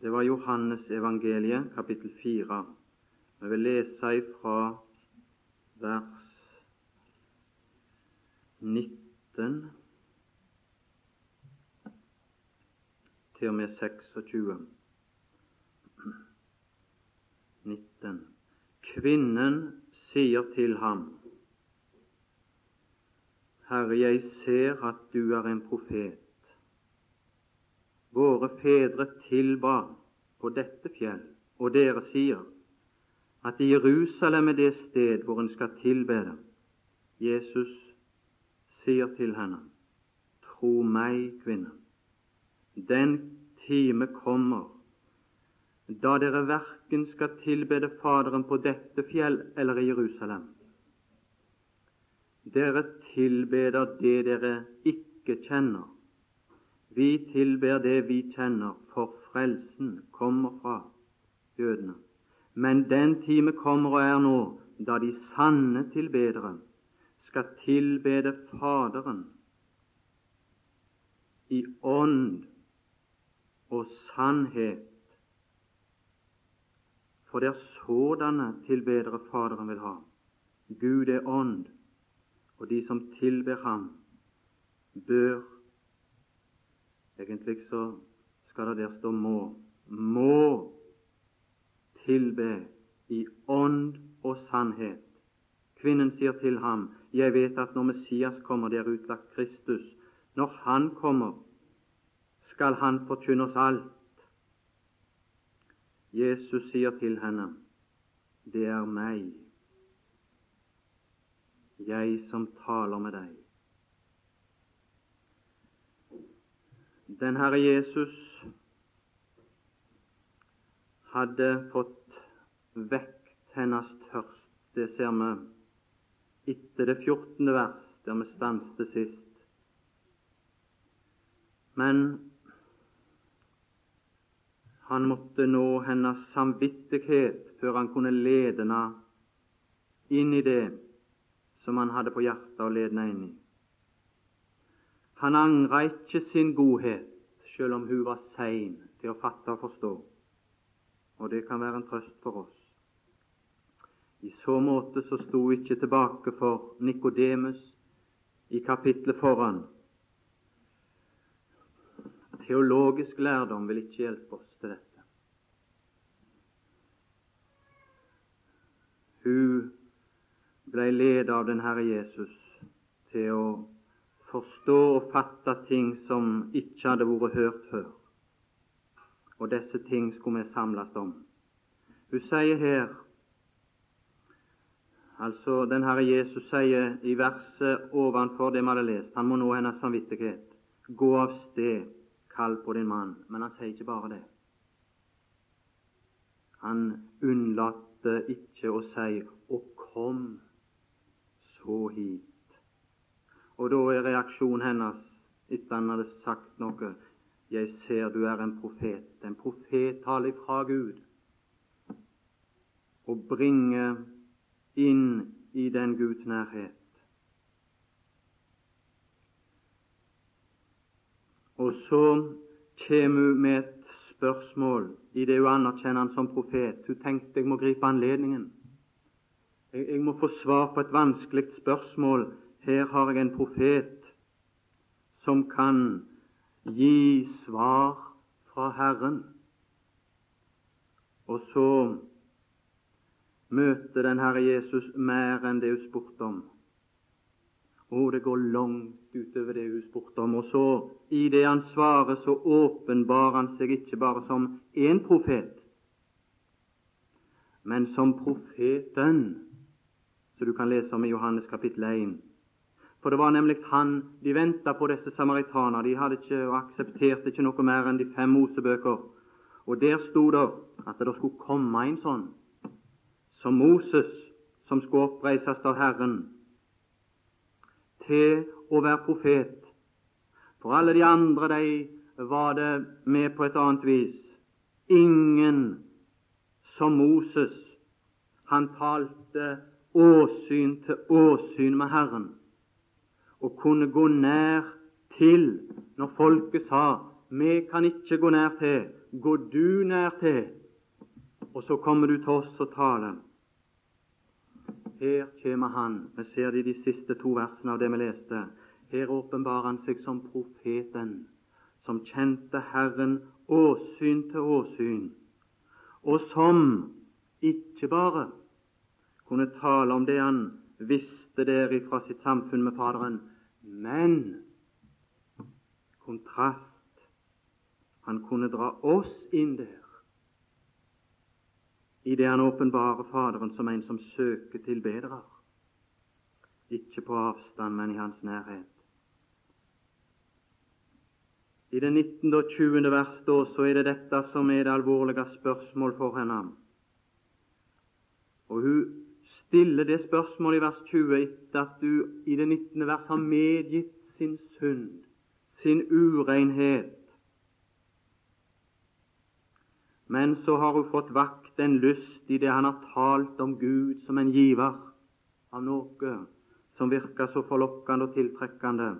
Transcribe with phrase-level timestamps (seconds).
[0.00, 2.74] Det var Johannes evangeliet, kapittel 4.
[3.40, 4.78] Jeg vil lese fra
[5.74, 6.62] vers
[8.60, 9.70] 19
[13.38, 14.56] til og med 26.
[17.64, 18.20] 19.
[18.94, 19.60] Kvinnen
[19.92, 21.04] sier til ham,
[23.68, 26.29] Herre, jeg ser at du er en profet.
[28.12, 29.76] Våre fedre tilba
[30.40, 31.20] på dette fjell,
[31.60, 32.42] og dere sier
[33.46, 36.34] at i Jerusalem er det sted hvor en skal tilbede.
[37.20, 37.70] Jesus
[38.84, 39.62] sier til henne,
[40.44, 41.70] Tro meg, kvinne,
[42.76, 43.16] den
[43.66, 44.68] time kommer
[45.90, 50.44] da dere verken skal tilbede Faderen på dette fjell eller i Jerusalem.
[52.54, 54.52] Dere tilbeder det dere
[54.86, 55.88] ikke kjenner.
[56.96, 60.80] Vi tilber det vi kjenner, for frelsen kommer fra
[61.58, 61.94] jødene.
[62.54, 64.38] Men den time kommer og er nå
[64.86, 66.56] da de sanne tilbedere
[67.20, 69.24] skal tilbede Faderen
[71.50, 72.44] i ånd
[73.70, 74.86] og sannhet.
[77.30, 79.94] For det er sådanne tilbedere Faderen vil ha.
[80.80, 81.66] Gud er ånd,
[82.58, 83.90] og de som tilber Ham,
[85.06, 85.42] bør
[87.20, 87.98] Egentlig så
[88.48, 89.54] skal det der stå må.
[89.86, 90.72] Må
[92.04, 92.66] tilbe
[93.08, 95.00] i ånd og sannhet.
[95.80, 99.82] Kvinnen sier til ham, Jeg vet at når Messias kommer, det er utlagt Kristus.
[100.36, 101.32] Når Han kommer,
[102.42, 103.82] skal Han forkynne oss alt.
[106.12, 107.54] Jesus sier til henne,
[108.44, 109.32] Det er meg,
[111.86, 113.39] jeg som taler med deg.
[117.18, 118.14] Den Herre Jesus
[121.10, 122.20] hadde fått
[122.74, 124.44] vekt hennes tørst.
[124.78, 125.30] Det ser vi
[126.52, 127.50] etter det 14.
[127.50, 129.42] vers, der vi stanste sist.
[131.74, 132.04] Men
[134.86, 138.84] han måtte nå hennes samvittighet før han kunne lede henne
[140.14, 140.62] inn i det
[141.64, 143.32] som han hadde på hjertet å lede henne inn i.
[145.20, 147.09] Han angra ikke sin godhet,
[147.60, 149.88] selv om hun var sein til å fatte og forstå,
[151.20, 152.54] og det kan være en trøst for oss.
[154.24, 157.58] I så måte så sto ikke tilbake for Nikodemus
[158.48, 159.58] i kapitlet foran.
[162.46, 165.04] Teologisk lærdom vil ikke hjelpe oss til dette.
[169.26, 169.68] Hun
[170.72, 172.32] ble ledet av den Herre Jesus
[173.12, 173.44] til å
[174.30, 177.88] forstå og fatte ting som ikke hadde vært hørt før.
[179.40, 181.14] Og disse ting skulle vi samles om.
[182.10, 182.88] Hun sier her
[185.20, 189.50] Altså, den Herre Jesus sier i verset ovenfor det vi hadde lest, han må nå
[189.52, 190.46] hennes samvittighet.
[190.96, 191.90] Gå av sted,
[192.32, 193.12] kall på din mann.
[193.28, 194.22] Men han sier ikke bare det.
[196.64, 196.80] Han
[197.20, 199.20] unnlater ikke å si
[199.50, 200.40] 'og kom
[201.52, 202.29] så hit'.
[203.60, 205.00] Og da er reaksjonen hennes,
[205.52, 206.94] etter han hadde sagt noe
[207.50, 209.26] 'Jeg ser du er en profet'.
[209.26, 210.96] En profet taler fra Gud
[213.06, 213.96] og bringer
[214.76, 216.72] inn i den Guds nærhet.
[221.56, 222.32] Og så
[222.86, 226.86] kommer hun med et spørsmål i det hun anerkjenner han som profet.
[226.86, 228.52] Hun tenkte jeg må gripe anledningen.
[229.72, 232.32] Jeg, jeg må få svar på et vanskelig spørsmål.
[232.60, 234.00] Her har jeg en profet
[235.24, 236.02] som kan
[236.64, 237.96] gi svar
[238.52, 239.22] fra Herren.
[241.26, 241.96] Og så
[243.48, 246.40] møter den Herre Jesus mer enn det hun spurte om.
[247.90, 250.34] Og det går langt utover det hun spurte om.
[250.34, 250.64] Og så,
[251.10, 255.56] i det han svarer, så åpenbarer han seg ikke bare som én profet,
[257.64, 259.22] men som profeten,
[260.36, 262.29] som du kan lese om i Johannes kapittel 1.
[263.02, 265.88] For det var nemlig han de venta på, disse samaritanerne.
[265.88, 268.98] De hadde ikke og aksepterte ikke noe mer enn de fem Mosebøker.
[269.66, 270.48] Og der sto det
[270.88, 272.26] at det skulle komme en sånn
[273.40, 274.10] som Moses,
[274.68, 276.16] som skulle oppreises av Herren
[278.04, 279.56] til å være profet.
[280.60, 282.72] For alle de andre de var det
[283.06, 284.20] med på et annet vis.
[284.92, 285.62] Ingen
[286.76, 287.56] som Moses.
[288.52, 289.56] Han talte
[289.94, 292.28] åsyn til åsyn med Herren
[293.40, 294.66] og kunne gå nær
[295.18, 295.46] til
[295.98, 296.84] når folket sa
[297.30, 298.88] vi kan ikke gå nær til.
[299.22, 300.46] Gå du nær til,
[301.54, 303.14] og så kommer du til oss og taler.
[305.00, 306.10] Her kommer han.
[306.16, 308.42] Vi ser det i de siste to versene av det vi leste.
[308.90, 311.28] Her åpenbarer han seg som profeten,
[311.86, 315.08] som kjente Herren åsyn til åsyn,
[316.02, 316.90] og som
[317.42, 318.26] ikke bare
[319.26, 320.42] kunne tale om det han
[320.80, 323.20] visste dere ifra sitt samfunn med Faderen,
[323.62, 324.16] men
[326.00, 326.66] kontrast
[328.08, 329.80] han kunne dra oss inn der
[332.02, 335.20] i det han åpenbarer Faderen som en som søker tilbedere,
[336.70, 338.66] ikke på avstand, men i hans nærhet.
[341.70, 342.34] I det 19.
[342.34, 342.90] og 20.
[342.90, 346.40] vers da, så er det dette som er det alvorlige spørsmål for henne.
[348.48, 352.86] Og hun stiller det spørsmålet i vers 20 etter at du i det 19.
[352.86, 355.04] vers har medgitt sin synd,
[355.62, 356.96] sin urenhet.
[360.06, 364.02] Men så har hun fått vakt en lyst i det han har talt om Gud
[364.06, 364.74] som en giver
[365.52, 366.14] av noe
[366.80, 368.94] som virker så forlokkende og tiltrekkende.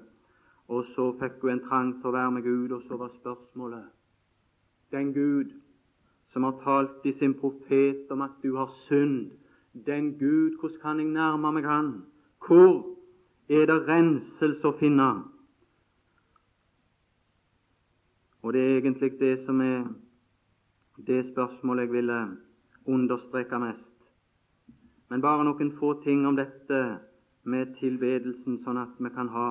[0.69, 3.87] Og så fikk hun en trang til å være med Gud, og så var spørsmålet
[4.93, 5.55] Den Gud
[6.33, 9.31] som har talt i sin profet om at du har synd,
[9.75, 12.03] den Gud, hvordan kan jeg nærme meg Han?
[12.47, 12.97] Hvor
[13.49, 15.11] er det renselse å finne?
[18.43, 19.85] Og det er egentlig det som er
[21.07, 22.21] det spørsmålet jeg ville
[22.87, 23.87] understreke mest.
[25.11, 26.81] Men bare noen få ting om dette
[27.45, 29.49] med tilbedelsen, sånn at vi kan ha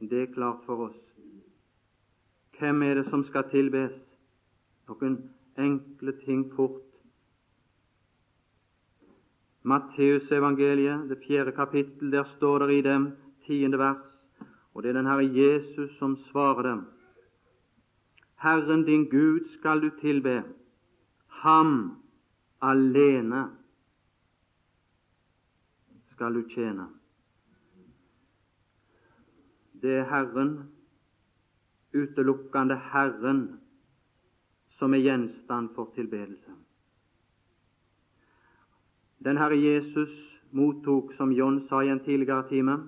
[0.00, 1.00] det klart for oss.
[2.58, 3.92] Hvem er det som skal tilbes?
[4.88, 5.16] Noen
[5.56, 6.89] enkle ting fort.
[9.70, 13.10] Matteusevangeliet, det fjerde kapittel, der står det i dem
[13.46, 14.02] tiende vers,
[14.74, 16.84] og det er den Herre Jesus som svarer dem.
[18.42, 20.42] Herren din Gud skal du tilbe,
[21.42, 22.02] ham
[22.62, 23.48] alene
[26.12, 26.86] skal du tjene.
[29.82, 30.70] Det er Herren,
[31.94, 33.60] utelukkende Herren,
[34.78, 36.52] som er gjenstand for tilbedelse.
[39.24, 40.12] Den Herre Jesus
[40.50, 42.78] mottok, som John sa i en tidligere time,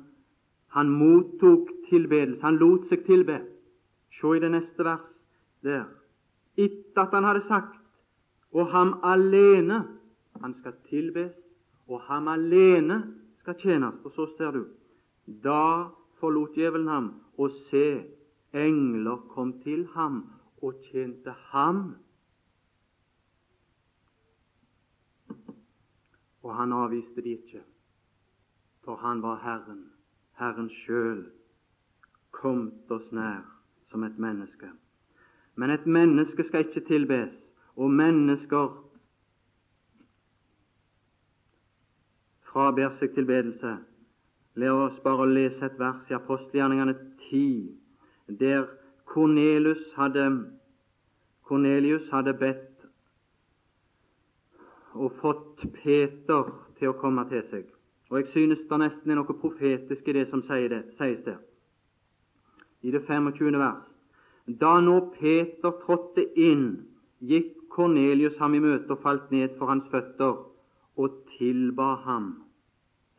[0.72, 2.42] han mottok tilbedelse.
[2.42, 3.42] Han lot seg tilbe.
[4.12, 5.04] Se i det neste vers
[5.64, 5.84] der.
[6.56, 7.78] Etter at han hadde sagt
[8.52, 9.82] og ham alene
[10.42, 11.32] han skal tilbes,
[11.88, 13.02] og ham alene
[13.40, 13.94] skal tjenes.
[14.04, 14.64] Og så ser du
[15.44, 15.88] da
[16.20, 18.02] forlot djevelen ham, og se,
[18.52, 20.24] engler kom til ham
[20.62, 21.94] og tjente ham
[26.42, 27.62] Og han avviste de ikke,
[28.84, 29.84] for han var Herren,
[30.38, 31.26] Herren sjøl,
[32.30, 33.44] kommet oss nær
[33.90, 34.70] som et menneske.
[35.54, 37.30] Men et menneske skal ikke tilbes,
[37.76, 38.72] og mennesker
[42.52, 43.76] fraber seg tilbedelse.
[44.60, 46.96] La oss bare lese et vers i apostelgjerningene
[47.28, 47.70] 10,
[48.40, 48.66] der
[49.08, 50.26] Cornelius hadde,
[51.44, 52.71] Cornelius hadde bedt
[54.94, 57.64] og fått Peter til å komme til seg.
[58.10, 61.38] Og Jeg synes det nesten er noe profetisk i det som sies der.
[62.82, 63.58] I det 25.
[63.58, 63.88] vers.
[64.60, 66.84] Da nå Peter trådte inn,
[67.20, 70.42] gikk Kornelius ham i møte og falt ned for hans føtter
[71.00, 72.42] og tilba ham,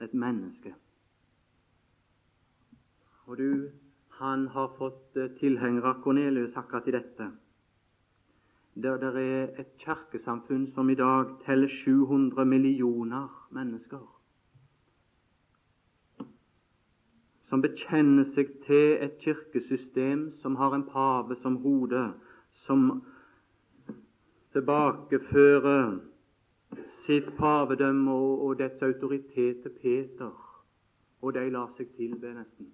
[0.01, 0.75] et menneske.
[3.25, 3.69] Og du,
[4.19, 7.31] han har fått tilhengere av Kornelius, akkurat i dette
[8.75, 14.19] der det er et kirkesamfunn som i dag teller 700 millioner mennesker,
[17.45, 22.07] som bekjenner seg til et kirkesystem som har en pave som hode,
[22.65, 23.03] som
[24.53, 25.99] tilbakefører
[27.05, 30.31] sitt pavedømme og, dets autoritet til Peter,
[31.21, 32.71] og de lar seg tilbe, nesten.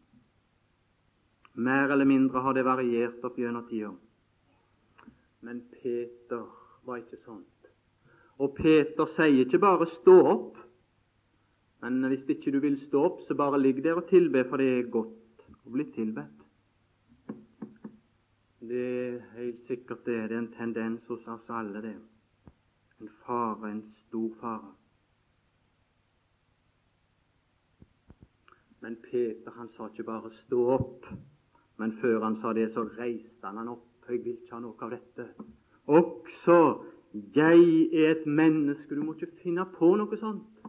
[1.60, 3.92] Mer eller mindre har det variert opp gjennom tida.
[5.42, 6.46] Men Peter
[6.86, 7.70] var ikke sånt.
[8.40, 10.58] Og Peter sier ikke bare 'stå opp',
[11.82, 14.68] men hvis ikke du vil stå opp, så bare ligg der og tilbe, for det
[14.68, 16.40] er godt å bli tilbedt.
[18.60, 20.30] Det er helt sikkert det.
[20.30, 21.96] Det er en tendens hos oss alle, det.
[23.02, 24.74] En fare, en stor fare.
[28.82, 31.06] Men Peter han sa ikke bare 'stå opp',
[31.78, 34.86] men før han sa det, så reiste han han opp jeg vil ikke ha noe
[34.86, 35.26] av dette.
[35.90, 36.60] Også
[37.36, 38.96] jeg er et menneske.
[38.96, 40.60] Du må ikke finne på noe sånt.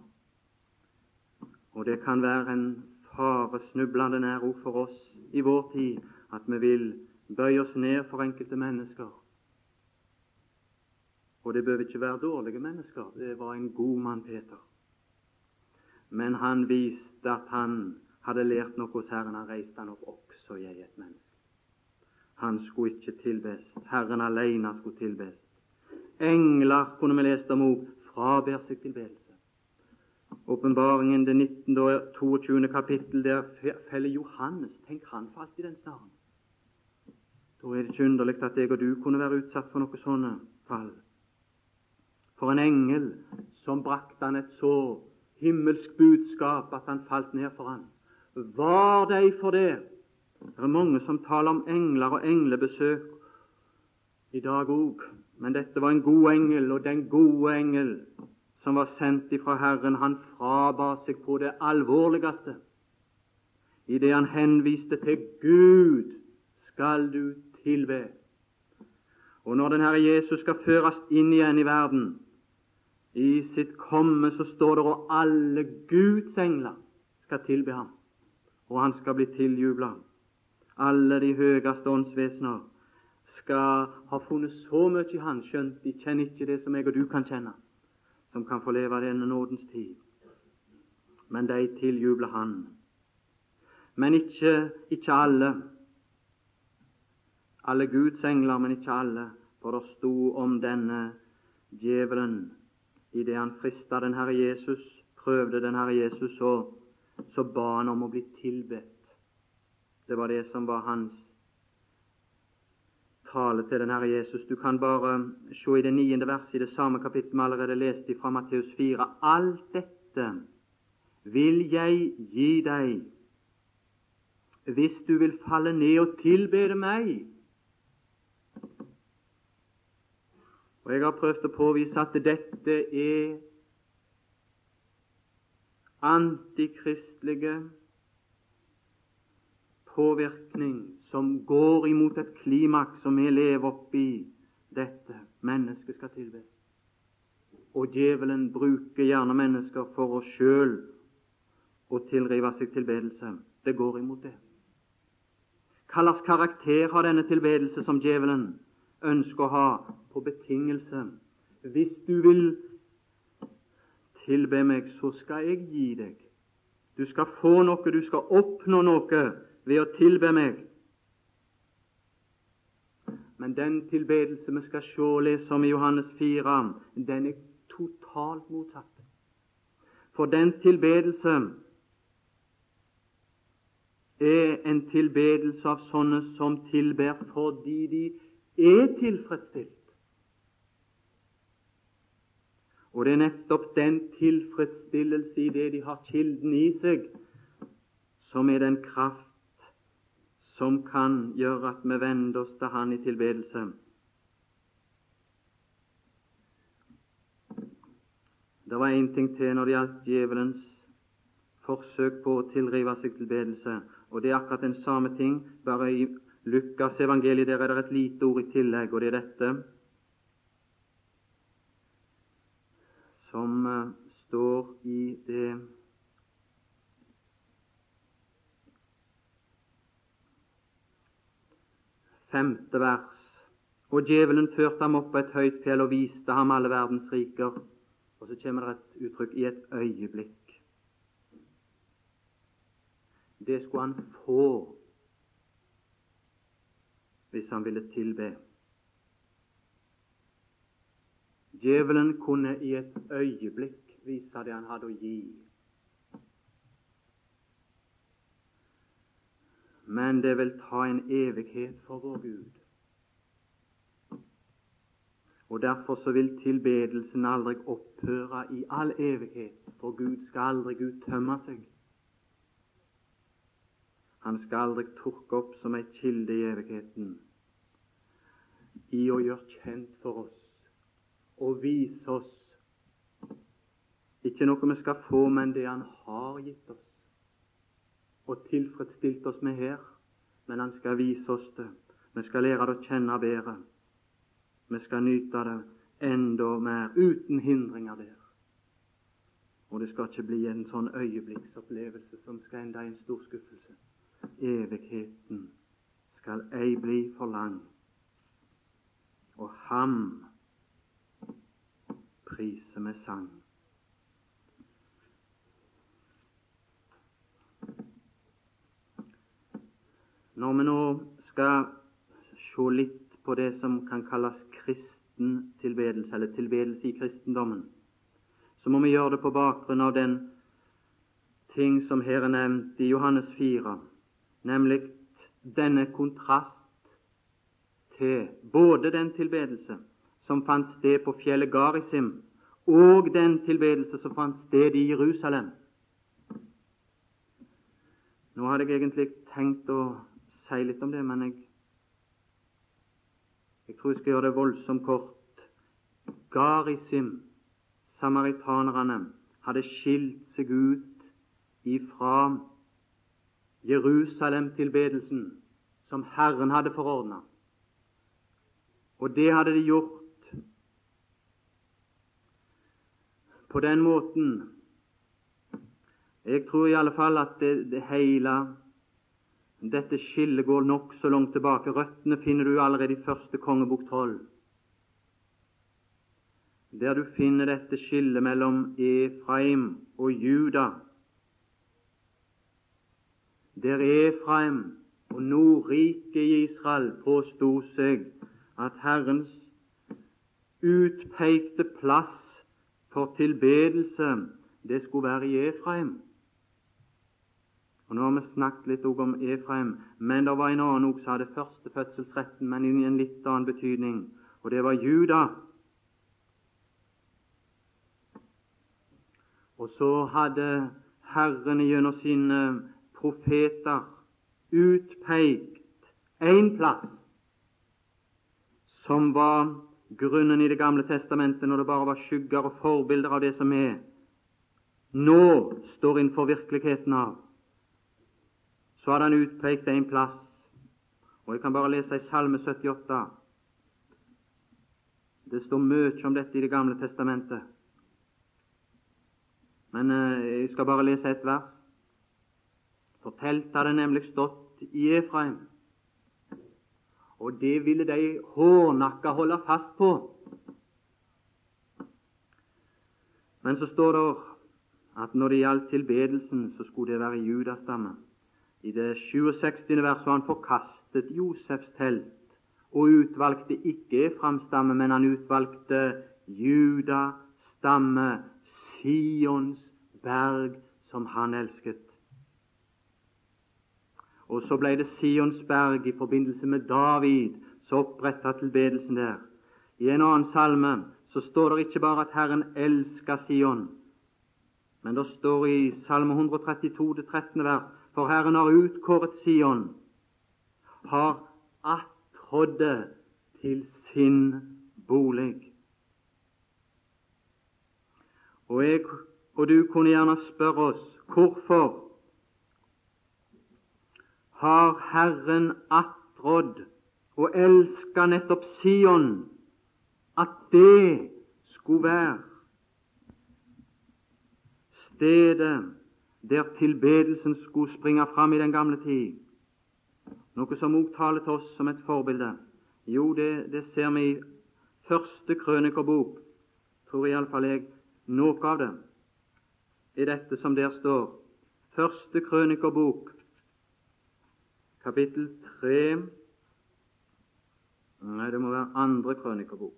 [1.73, 2.64] Og det kan være en
[3.12, 4.97] faresnublende nær ord for oss
[5.32, 6.00] i vår tid
[6.35, 6.85] at vi vil
[7.37, 9.11] bøye oss ned for enkelte mennesker.
[11.44, 13.12] Og det bør ikke være dårlige mennesker.
[13.16, 14.61] Det var en god mann, Peter.
[16.11, 19.35] Men han viste at han hadde lært noe hos Herren.
[19.35, 21.29] Han reiste han opp også jeg et menneske.
[22.40, 23.64] Han skulle ikke tilbes.
[23.90, 25.35] Herren alene skulle tilbes.
[26.20, 27.82] Engler, kunne vi lest om òg
[28.12, 29.35] fraber seg tilbedelse.
[30.50, 31.78] Åpenbaringen, det 19.
[31.78, 32.68] og 22.
[32.68, 33.42] kapittel, der
[33.90, 34.73] feller Johannes.
[34.88, 36.11] Tenk, han falt i den snaren.
[37.62, 40.32] Da er det ikke underlig at jeg og du kunne være utsatt for noe sånne
[40.68, 40.90] fall.
[42.40, 43.11] For en engel
[43.64, 44.73] som brakte han et så
[45.44, 47.85] himmelsk budskap at han falt ned for han.
[48.35, 49.82] Var deg for det.
[50.40, 53.09] Det er mange som taler om engler og englebesøk
[54.32, 55.02] i dag òg,
[55.38, 57.90] men dette var en god engel, og den gode engel
[58.62, 62.56] som var sendt ifra Herren, han fraba seg på det alvorligste.
[63.88, 66.12] I det han henviste til Gud
[66.68, 68.02] skal du tilbe.
[69.44, 72.04] Og når den Herre Jesus skal føres inn igjen i verden,
[73.14, 76.76] i sitt komme, så står det og alle Guds engler
[77.25, 77.88] skal tilbe ham,
[78.68, 79.90] og han skal bli tiljubla.
[80.80, 82.60] Alle de høyeste åndsvesener
[83.37, 86.94] skal ha funnet så mye i Han, skjønt de kjenner ikke det som jeg og
[86.96, 87.52] du kan kjenne,
[88.32, 89.94] som kan få leve denne nådens tid.
[91.28, 92.54] Men de tiljubler Han.
[93.96, 95.50] Men ikke, ikke alle.
[97.64, 99.26] Alle Guds engler, men ikke alle.
[99.60, 101.12] For det sto om denne
[101.70, 102.50] djevelen
[103.12, 104.80] idet han frista den Herre Jesus,
[105.16, 106.72] prøvde den Herre Jesus, så,
[107.34, 108.89] så ba han om å bli tilbedt.
[110.10, 111.12] Det var det som var hans
[113.32, 114.42] tale til den Herre Jesus.
[114.48, 118.16] Du kan bare se i det niende verset i det samme kapittelet vi allerede leste
[118.20, 119.06] fra Matteus 4.
[119.22, 120.26] Alt dette
[121.22, 123.06] vil jeg gi deg
[124.74, 127.26] hvis du vil falle ned og tilbede meg.
[130.84, 133.38] Og Jeg har prøvd å påvise at dette er
[136.02, 137.60] antikristelige
[140.00, 140.76] påvirkning
[141.11, 144.26] som går imot et klimaks som vi lever oppi
[144.76, 145.16] dette.
[145.40, 146.47] Mennesket skal tilbes.
[147.75, 150.78] Og djevelen bruker gjerne mennesker for oss sjøl
[151.90, 153.35] å tilrive seg tilbedelse.
[153.64, 154.33] Det går imot det.
[155.90, 158.47] Hva slags karakter har denne tilbedelse som djevelen
[159.02, 159.69] ønsker å ha
[160.12, 161.04] på betingelse.
[161.75, 162.45] Hvis du vil
[164.25, 166.16] tilbe meg, så skal jeg gi deg.
[166.97, 169.25] Du skal få noe, du skal oppnå noe
[169.70, 170.58] ved å tilbe meg.
[173.40, 176.56] Men den tilbedelse vi skal se og lese om i Johannes 4,
[177.08, 177.38] den er
[177.72, 178.90] totalt motsatt.
[180.12, 181.36] For den tilbedelse
[184.20, 188.02] er en tilbedelse av sånne som tilber fordi de
[188.74, 189.78] er tilfredsstilt.
[192.92, 197.06] Og det er nettopp den tilfredsstillelse i det de har kilden i seg,
[198.34, 199.29] som er den kraft
[200.60, 203.62] som kan gjøre at vi vender oss til Han i tilbedelse.
[208.68, 210.66] Det var én ting til når det gjaldt djevelens
[211.64, 216.06] forsøk på å tilrive seg tilbedelse, og det er akkurat den samme ting, bare i
[216.44, 219.50] Lukas evangeliet der er det et lite ord i tillegg, og det er dette
[223.30, 223.92] som uh,
[224.26, 225.79] står i det
[232.32, 233.08] femte vers.
[233.90, 237.58] Og djevelen førte ham opp på et høyt fjell og viste ham alle verdens riker.
[238.20, 240.60] Og så kommer det et uttrykk 'i et øyeblikk'.
[243.46, 244.76] Det skulle han få
[247.30, 248.37] hvis han ville tilbe.
[251.52, 255.50] Djevelen kunne i et øyeblikk vise det han hadde å gi.
[259.90, 262.50] Men det vil ta en evighet for vår Gud.
[265.49, 271.38] Og Derfor så vil tilbedelsen aldri opphøre i all evighet, for Gud skal aldri uttømme
[271.47, 271.59] seg.
[274.20, 277.16] Han skal aldri turke opp som ei kilde i evigheten
[278.94, 280.37] i å gjøre kjent for oss
[281.40, 282.30] og vise oss
[284.28, 286.89] ikke noe vi skal få, men det Han har gitt oss
[288.30, 289.78] og tilfredsstilt oss med her.
[290.46, 291.68] Men Han skal vise oss det.
[292.14, 293.56] Vi skal lære det å kjenne bedre.
[294.70, 295.58] Vi skal nyte det
[296.00, 298.16] enda mer, uten hindringer der.
[299.70, 303.76] Og det skal ikke bli en sånn øyeblikksopplevelse som skal ende i en stor skuffelse.
[304.42, 305.44] Evigheten
[306.18, 307.60] skal ei bli for lang,
[309.38, 309.94] og ham
[312.26, 313.39] priser med sang.
[320.40, 320.80] Når vi nå
[321.28, 321.66] skal
[322.32, 327.66] se litt på det som kan kalles kristen tilbedelse, eller tilbedelse i kristendommen,
[328.62, 330.16] så må vi gjøre det på bakgrunn av den
[331.52, 333.76] ting som her er nevnt i Johannes 4,
[334.49, 334.80] nemlig
[335.44, 336.88] denne kontrast
[337.99, 339.76] til både den tilbedelse
[340.25, 342.14] som fant sted på fjellet Garisim,
[342.64, 345.50] og den tilbedelse som fant sted i Jerusalem.
[348.37, 349.82] Nå hadde jeg egentlig tenkt å
[350.50, 351.35] si litt om det, men jeg,
[353.69, 355.45] jeg tror jeg skal gjøre det voldsomt kort.
[356.35, 357.11] Garisim,
[358.00, 359.00] samaritanerne,
[359.47, 361.04] hadde skilt seg ut
[361.64, 362.16] ifra
[363.71, 365.25] Jerusalem-tilbedelsen
[365.90, 367.23] som Herren hadde forordna.
[368.99, 370.33] Og det hadde de gjort
[373.50, 374.50] på den måten
[376.25, 378.33] Jeg tror i alle fall at det, det hele
[379.60, 381.70] dette skillet går nokså langt tilbake.
[381.70, 384.20] Røttene finner du allerede i første kongebok tolv,
[386.80, 390.70] der du finner dette skillet mellom Efraim og Juda.
[393.62, 394.76] Der Efraim
[395.10, 398.06] og Nordriket i Israel påsto seg
[398.56, 399.32] at Herrens
[400.62, 402.14] utpekte plass
[402.92, 404.28] for tilbedelse,
[404.68, 405.98] det skulle være i Efraim.
[407.90, 411.12] Og Nå har vi snakket litt om Efraim, men det var en annen også som
[411.12, 413.97] hadde førstefødselsretten, men i en litt annen betydning,
[414.44, 415.23] og det var Juda.
[419.59, 420.70] Og så hadde
[421.11, 422.38] Herren gjennom sine
[422.94, 423.82] profeter
[424.54, 425.90] utpekt
[426.23, 426.87] én plass
[428.87, 429.50] som var
[429.99, 433.52] grunnen i Det gamle testamentet, når det bare var skygger og forbilder av det som
[433.52, 433.80] er,
[434.95, 437.19] nå står innenfor virkeligheten av.
[438.80, 440.16] Så hadde han utpekt en plass,
[441.26, 443.00] og jeg kan bare lese i Salme 78.
[445.30, 447.43] Det står mye om dette i Det gamle testamentet,
[449.71, 451.47] men eh, jeg skal bare lese et vers.
[453.00, 455.36] For teltet hadde nemlig stått i Efraim,
[457.21, 459.93] og det ville de hårnakka holde fast på.
[463.43, 464.04] Men så står det
[465.04, 467.95] at når det gjaldt tilbedelsen, så skulle det være Judastamme.
[468.62, 469.82] I det 67.
[469.82, 472.16] verset han forkastet Josefs telt
[472.73, 480.54] og utvalgte ikke Efram-stamme, men han utvalgte Juda stamme, Sions berg,
[480.90, 481.80] som han elsket.
[484.30, 487.34] Og så ble det Sionsberg i forbindelse med David,
[487.66, 489.18] så oppretta tilbedelsen der.
[489.78, 490.73] I en annen salme
[491.10, 493.68] så står det ikke bare at Herren elsker Sion,
[494.82, 497.44] men det står i Salme 132, det 13.
[497.44, 499.76] vers, for Herren har utkåret Sion,
[500.84, 501.32] har
[501.64, 502.88] attrådde
[503.40, 504.34] til sin
[504.88, 505.52] bolig.
[508.48, 508.80] Og, jeg,
[509.34, 511.90] og du kunne gjerne spørre oss hvorfor
[514.40, 516.64] har Herren attrådd
[517.16, 519.28] og elska nettopp Sion,
[520.18, 521.10] at det
[521.44, 522.18] skulle være
[525.00, 525.79] stedet
[526.23, 529.17] der tilbedelsen skulle springe fram i den gamle tid,
[530.37, 532.35] noe som også taler til oss som et forbilde.
[532.87, 534.21] Jo, det, det ser vi i
[534.89, 536.19] første krønikerbok,
[536.91, 537.65] tror iallfall jeg,
[538.06, 538.71] noe av det
[540.00, 541.11] i dette som der står.
[541.76, 543.13] Første krønikerbok,
[544.85, 545.28] kapittel
[545.61, 545.76] 3
[548.00, 549.75] Nei, det må være andre krønikerbok.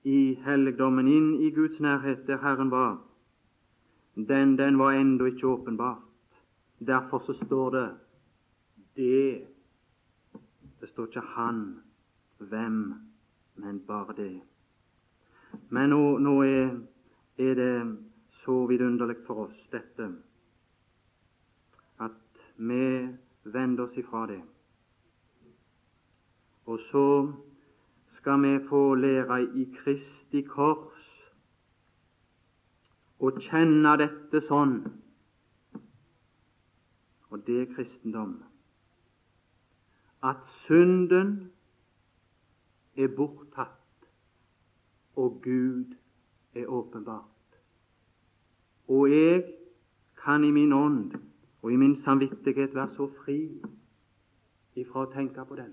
[0.04, 2.98] i helligdommen, inn i Guds nærhet, der Herren var,
[4.16, 6.02] den, den var ennå ikke åpenbart.
[6.86, 7.88] Derfor så står det
[8.96, 9.46] det.
[10.80, 11.80] Det står ikke han,
[12.38, 12.94] hvem,
[13.56, 14.40] men bare det.
[15.68, 16.70] Men nå, nå er,
[17.38, 17.96] er det
[18.44, 20.10] så vidunderlig for oss, dette,
[22.00, 23.08] at vi
[23.44, 24.42] vender oss ifra det.
[26.66, 27.32] Og så
[28.06, 31.04] skal vi få lære i Kristi kors
[33.22, 34.80] å kjenne dette sånn,
[37.30, 38.34] og det er kristendom,
[40.26, 41.32] at synden
[42.98, 44.10] er borttatt,
[45.16, 45.94] og Gud
[46.54, 47.60] er åpenbart.
[48.88, 49.42] Og jeg
[50.18, 51.16] kan i min ånd
[51.62, 53.40] og i min samvittighet være så fri
[54.76, 55.72] ifra å tenke på den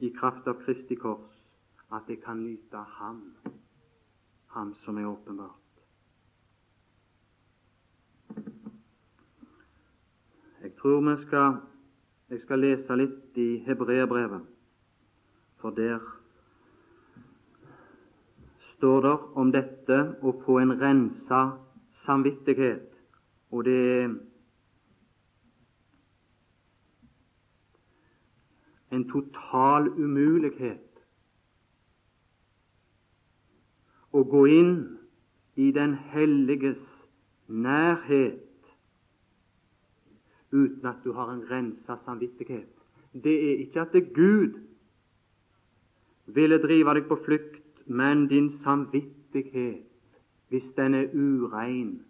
[0.00, 1.36] i kraft av Kristi kors
[1.92, 3.22] at jeg kan nyte Ham,
[4.54, 5.56] Ham som er åpenbart.
[10.62, 11.60] Jeg tror vi skal,
[12.30, 14.46] jeg skal lese litt i Hebreerbrevet,
[15.60, 16.00] for der
[18.76, 21.40] står det om dette å få en rensa
[22.04, 22.86] samvittighet,
[23.50, 24.14] og det er
[28.90, 30.86] en total umulighet
[34.12, 34.74] å gå inn
[35.60, 36.80] i Den helliges
[37.46, 38.46] nærhet
[40.50, 42.70] uten at du har en rensa samvittighet.
[43.12, 44.56] Det er ikke at Gud
[46.26, 49.82] ville drive deg på flukt men din samvittighet,
[50.48, 52.02] hvis den er urein,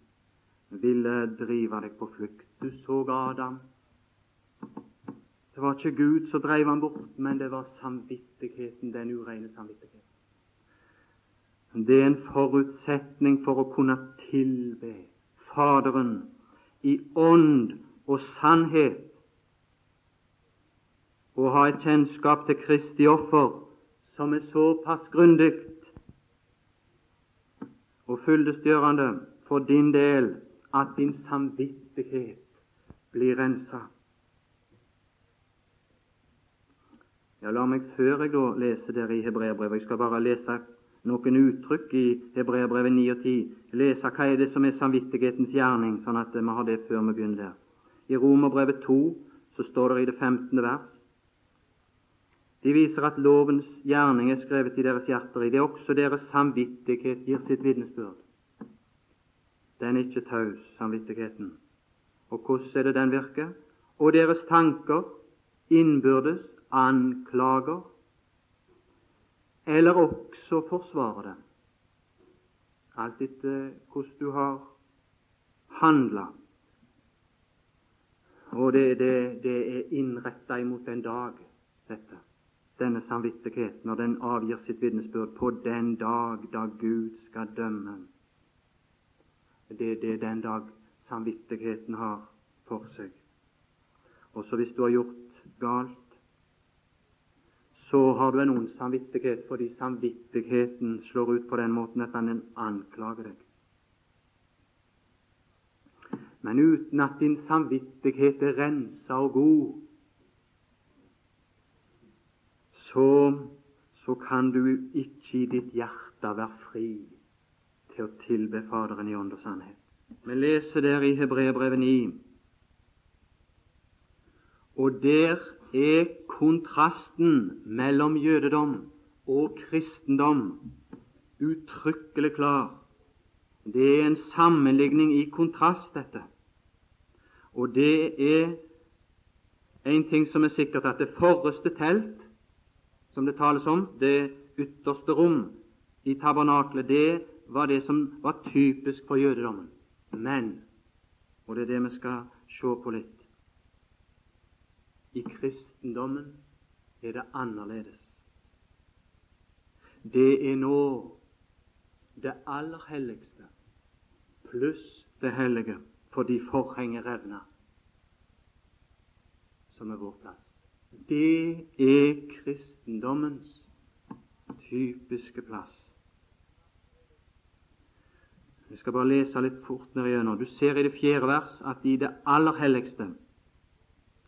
[0.71, 2.45] ville drive deg på flukt.
[2.61, 3.59] Du så Adam.
[5.61, 10.01] Det var ikke Gud som drev ham bort, men det var samvittigheten, den ureine samvittigheten.
[11.87, 13.99] Det er en forutsetning for å kunne
[14.31, 14.95] tilbe
[15.51, 16.15] Faderen
[16.83, 17.75] i ånd
[18.07, 19.05] og sannhet
[21.37, 23.53] og ha et kjennskap til Kristi offer
[24.17, 25.53] som er såpass grundig
[28.09, 29.13] og fyldestgjørende
[29.45, 30.35] for din del
[30.73, 32.41] at din samvittighet
[33.13, 33.91] blir rensa.
[37.41, 40.59] Ja, La meg før jeg da leser dere i Hebreabrevet Jeg skal bare lese
[41.09, 43.37] noen uttrykk i Hebreabrevet 9 og 10.
[43.81, 47.15] Lese hva er det som er samvittighetens gjerning, sånn at vi har det før vi
[47.17, 47.55] begynner der.
[48.13, 48.99] I Romerbrevet 2
[49.57, 50.63] så står det i det 15.
[50.63, 50.89] vers
[52.61, 55.47] de viser at lovens gjerning er skrevet i deres hjerter.
[55.47, 58.19] I det også deres samvittighet gir sitt vitnesbyrd.
[59.81, 61.55] Den er ikke taus, samvittigheten.
[62.29, 63.49] Og hvordan er det den virker?
[63.99, 65.09] Og deres tanker
[65.73, 67.81] innbyrdes anklager,
[69.67, 71.43] eller også forsvarer dem.
[72.97, 74.59] Alt etter hvordan du har
[75.81, 76.27] handla.
[78.51, 81.33] Og det, det, det er innretta imot en dag
[81.89, 82.19] dette,
[82.79, 87.97] denne samvittighet, når den avgir sitt vitnesbyrd på den dag da Gud skal dømme.
[89.71, 90.67] Det er den dag
[91.07, 92.27] samvittigheten har
[92.67, 93.11] for seg.
[94.35, 96.10] Også hvis du har gjort galt,
[97.91, 102.43] så har du en ond samvittighet fordi samvittigheten slår ut på den måten at den
[102.57, 103.39] anklager deg.
[106.43, 109.75] Men uten at din samvittighet er rensa og god,
[112.73, 113.09] så,
[114.05, 114.63] så kan du
[114.95, 116.89] ikke i ditt hjerte være fri
[117.95, 119.77] til å tilbe Faderen i ånd og sannhet.
[120.27, 122.13] Vi leser der i Hebreerbrevet 9,
[124.81, 125.37] og der
[125.75, 126.09] er
[126.41, 128.77] kontrasten mellom jødedom
[129.27, 130.61] og kristendom
[131.41, 132.71] uttrykkelig klar.
[133.65, 136.23] Det er en sammenligning i kontrast, dette.
[137.53, 138.57] Og det er
[139.85, 142.25] en ting som er sikkert, at det forreste telt
[143.13, 145.51] som det tales om, det ytterste rom
[146.05, 149.69] i tabernaklet, det var det som var typisk for jødedommen.
[150.13, 150.61] Men,
[151.47, 152.23] og det er det vi skal
[152.61, 153.20] se på litt
[155.13, 156.37] i kristendommen
[157.03, 158.01] er det annerledes.
[160.03, 160.77] Det er nå
[162.23, 163.49] det aller helligste
[164.51, 165.77] pluss det hellige
[166.15, 167.45] fordi forhenget revner,
[169.77, 170.47] som er vår plass.
[171.09, 173.67] Det er kristendommens
[174.71, 175.77] typiske plass.
[178.71, 180.39] Jeg skal bare lese litt fort ned igjennom.
[180.39, 183.09] Du ser i det fjerde vers at i det aller helligste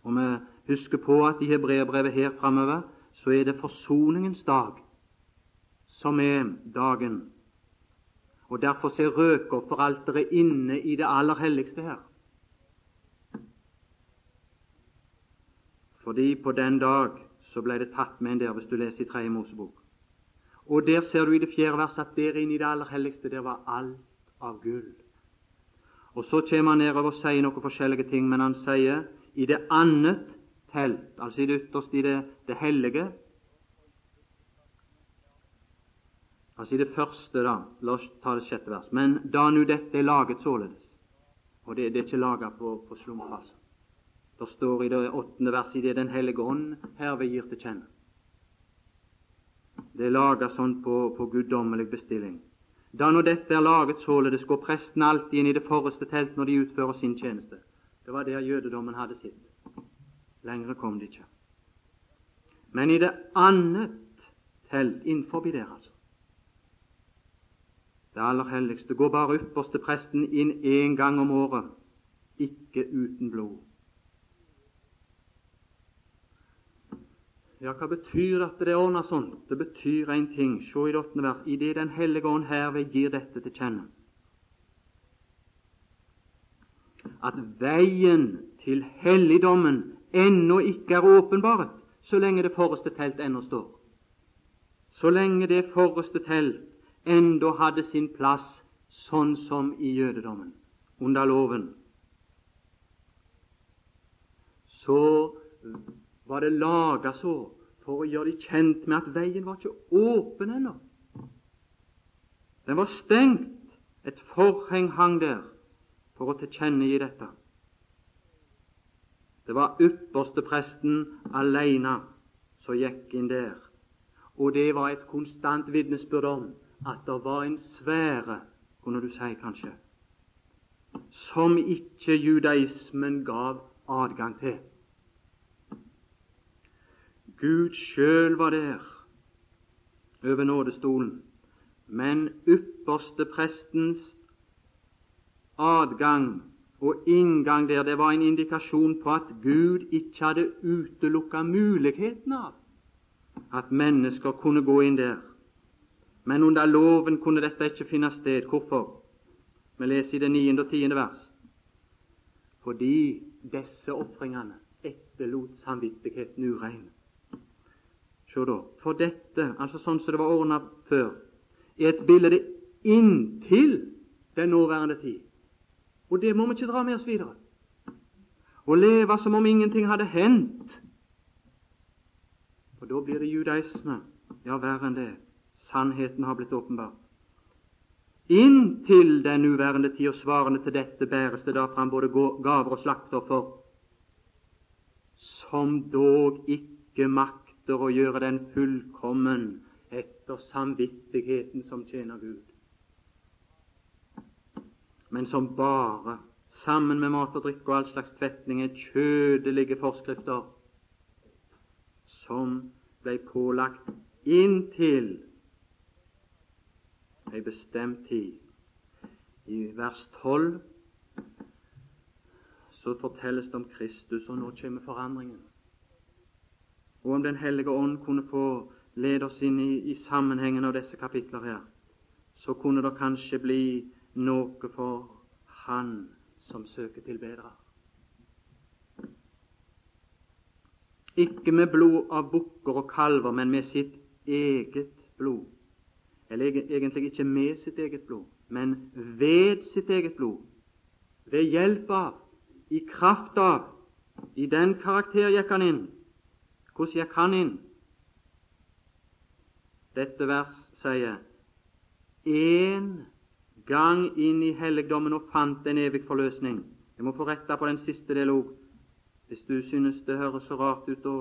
[0.02, 0.24] Og vi
[0.72, 2.82] husker på at i hebreerbrevet her framover
[3.22, 4.80] så er det forsoningens dag
[5.86, 7.32] som er dagen.
[8.48, 12.00] Og Derfor ser røkofferalteret inne i det aller helligste her.
[16.04, 17.10] Fordi på den dag
[17.52, 19.78] så ble det tatt med en der, hvis du leser i Tredje Mosebok.
[20.66, 23.30] Og der ser du i det fjerde verset at der inne i det aller helligste
[23.30, 23.98] der var alt
[24.40, 24.92] av gull.
[26.14, 29.04] Og Så kommer han nedover og sier noen forskjellige ting, men han sier
[29.34, 30.26] i det annet
[30.72, 32.16] telt, altså i det ytterste, i det,
[32.48, 33.10] det hellige
[36.58, 37.56] Altså i det første, da.
[37.80, 38.86] La oss ta det sjette vers.
[38.92, 40.78] Men da nu dette er laget således
[41.64, 43.54] Og det, det er ikke laget på, på slump, altså.
[44.38, 47.86] Det står i det åttende verset i det Den hellige ånd herved gir til kjenne.
[49.94, 52.40] Det er laget sånn på, på guddommelig bestilling.
[52.92, 56.50] Da når dette er laget således, går presten alltid inn i det forreste telt når
[56.50, 57.60] de utfører sin tjeneste.
[58.04, 59.51] Det var der jødedommen hadde sitt.
[60.42, 61.24] Lengre kom de ikke.
[62.72, 63.98] Men i det annet
[64.70, 65.90] telt innenfor der, altså
[68.14, 71.70] Det aller helligste går bare ypperste presten inn én gang om året,
[72.38, 73.58] ikke uten blod.
[77.62, 79.28] Ja, hva betyr at det er ordna sånn?
[79.48, 80.56] Det betyr én ting.
[80.72, 81.42] Se i det åttende vers.
[81.46, 83.84] Idet Den hellige ånd herved gir dette til kjenne.
[87.22, 89.78] At veien til helligdommen
[90.12, 91.68] ennå ikke er åpenbare,
[92.02, 93.66] så lenge det forreste telt ennå står.
[95.00, 96.60] Så lenge det forreste telt
[97.06, 98.44] ennå hadde sin plass
[99.08, 100.52] sånn som i jødedommen,
[101.00, 101.70] under loven,
[104.82, 105.00] så
[106.26, 107.34] var det laga så
[107.84, 110.74] for å gjøre de kjent med at veien var ikke åpen ennå.
[112.66, 113.58] Den var stengt.
[114.04, 115.44] Et forheng hang der
[116.18, 117.28] for å tilkjennegi dette.
[119.46, 121.96] Det var ypperstepresten alene
[122.62, 123.56] som gikk inn der,
[124.38, 126.44] og det var et konstant vitnesbyrd om
[126.86, 128.40] at det var en sfære,
[128.82, 129.72] kunne du si kanskje,
[131.10, 134.58] som ikke judaismen gav adgang til.
[137.42, 138.78] Gud sjøl var der
[140.24, 141.22] over nådestolen,
[141.86, 143.98] men ypperste prestens
[145.58, 146.51] adgang
[146.82, 152.52] og inngang der, det var en indikasjon på at Gud ikke hadde utelukka muligheten av
[153.54, 155.20] at mennesker kunne gå inn der.
[156.24, 158.48] Men under loven kunne dette ikke finne sted.
[158.50, 158.98] Hvorfor?
[159.78, 161.22] Vi leser i det niende og tiende vers.
[162.62, 166.84] Fordi disse ofringene etterlot samvittigheten urein.
[168.34, 171.12] Se da, for dette, altså sånn som det var ordna før,
[171.78, 172.38] er et bilde
[172.82, 173.74] inntil
[174.36, 175.20] den nåværende tid.
[176.12, 177.32] Og det må vi ikke dra med oss videre.
[178.68, 180.74] Å leve som om ingenting hadde hendt.
[182.78, 184.02] For da blir det judaisme.
[184.44, 185.12] Ja, verre enn det.
[185.70, 186.98] Sannheten har blitt åpenbart.
[188.28, 192.84] Inntil den uværende tid og svarende til dette bæres det da fram både gaver og
[192.84, 193.42] slaktoffer,
[195.16, 199.44] som dog ikke makter å gjøre den fullkommen
[199.90, 202.40] etter samvittigheten som tjener Gud,
[205.12, 206.18] men som bare,
[206.64, 210.46] sammen med mat og drikke og all slags tvetning, er kjødelige forskrifter
[212.22, 212.54] som
[213.04, 213.90] ble pålagt
[214.24, 215.10] inntil
[217.32, 218.38] ei bestemt tid.
[219.46, 220.60] I vers 12
[222.80, 225.40] så fortelles det om Kristus, og nå kommer forandringen.
[227.04, 230.96] Og om Den hellige ånd kunne få lede oss inn i, i sammenhengen av disse
[230.96, 231.60] kapitler her,
[232.36, 233.64] så kunne det kanskje bli
[234.14, 235.08] noe for
[235.46, 236.08] Han
[236.40, 237.50] som søker tilbedere.
[241.16, 243.94] Ikke med blod av bukker og kalver, men med sitt
[244.26, 245.44] eget blod.
[246.30, 250.40] Eller egentlig ikke med sitt eget blod, men ved sitt eget blod.
[251.26, 252.14] Ved hjelp av
[252.70, 253.68] i kraft av
[254.36, 255.78] I den karakter gikk han inn.
[256.76, 257.52] Hvordan gikk han inn?
[259.96, 261.18] Dette vers sier
[262.24, 262.86] én
[263.66, 266.62] gang inn i helligdommen og fant en evig forløsning.
[266.96, 268.50] Jeg må få retta på den siste del òg,
[269.28, 271.16] hvis du synes det høres så rart ut å,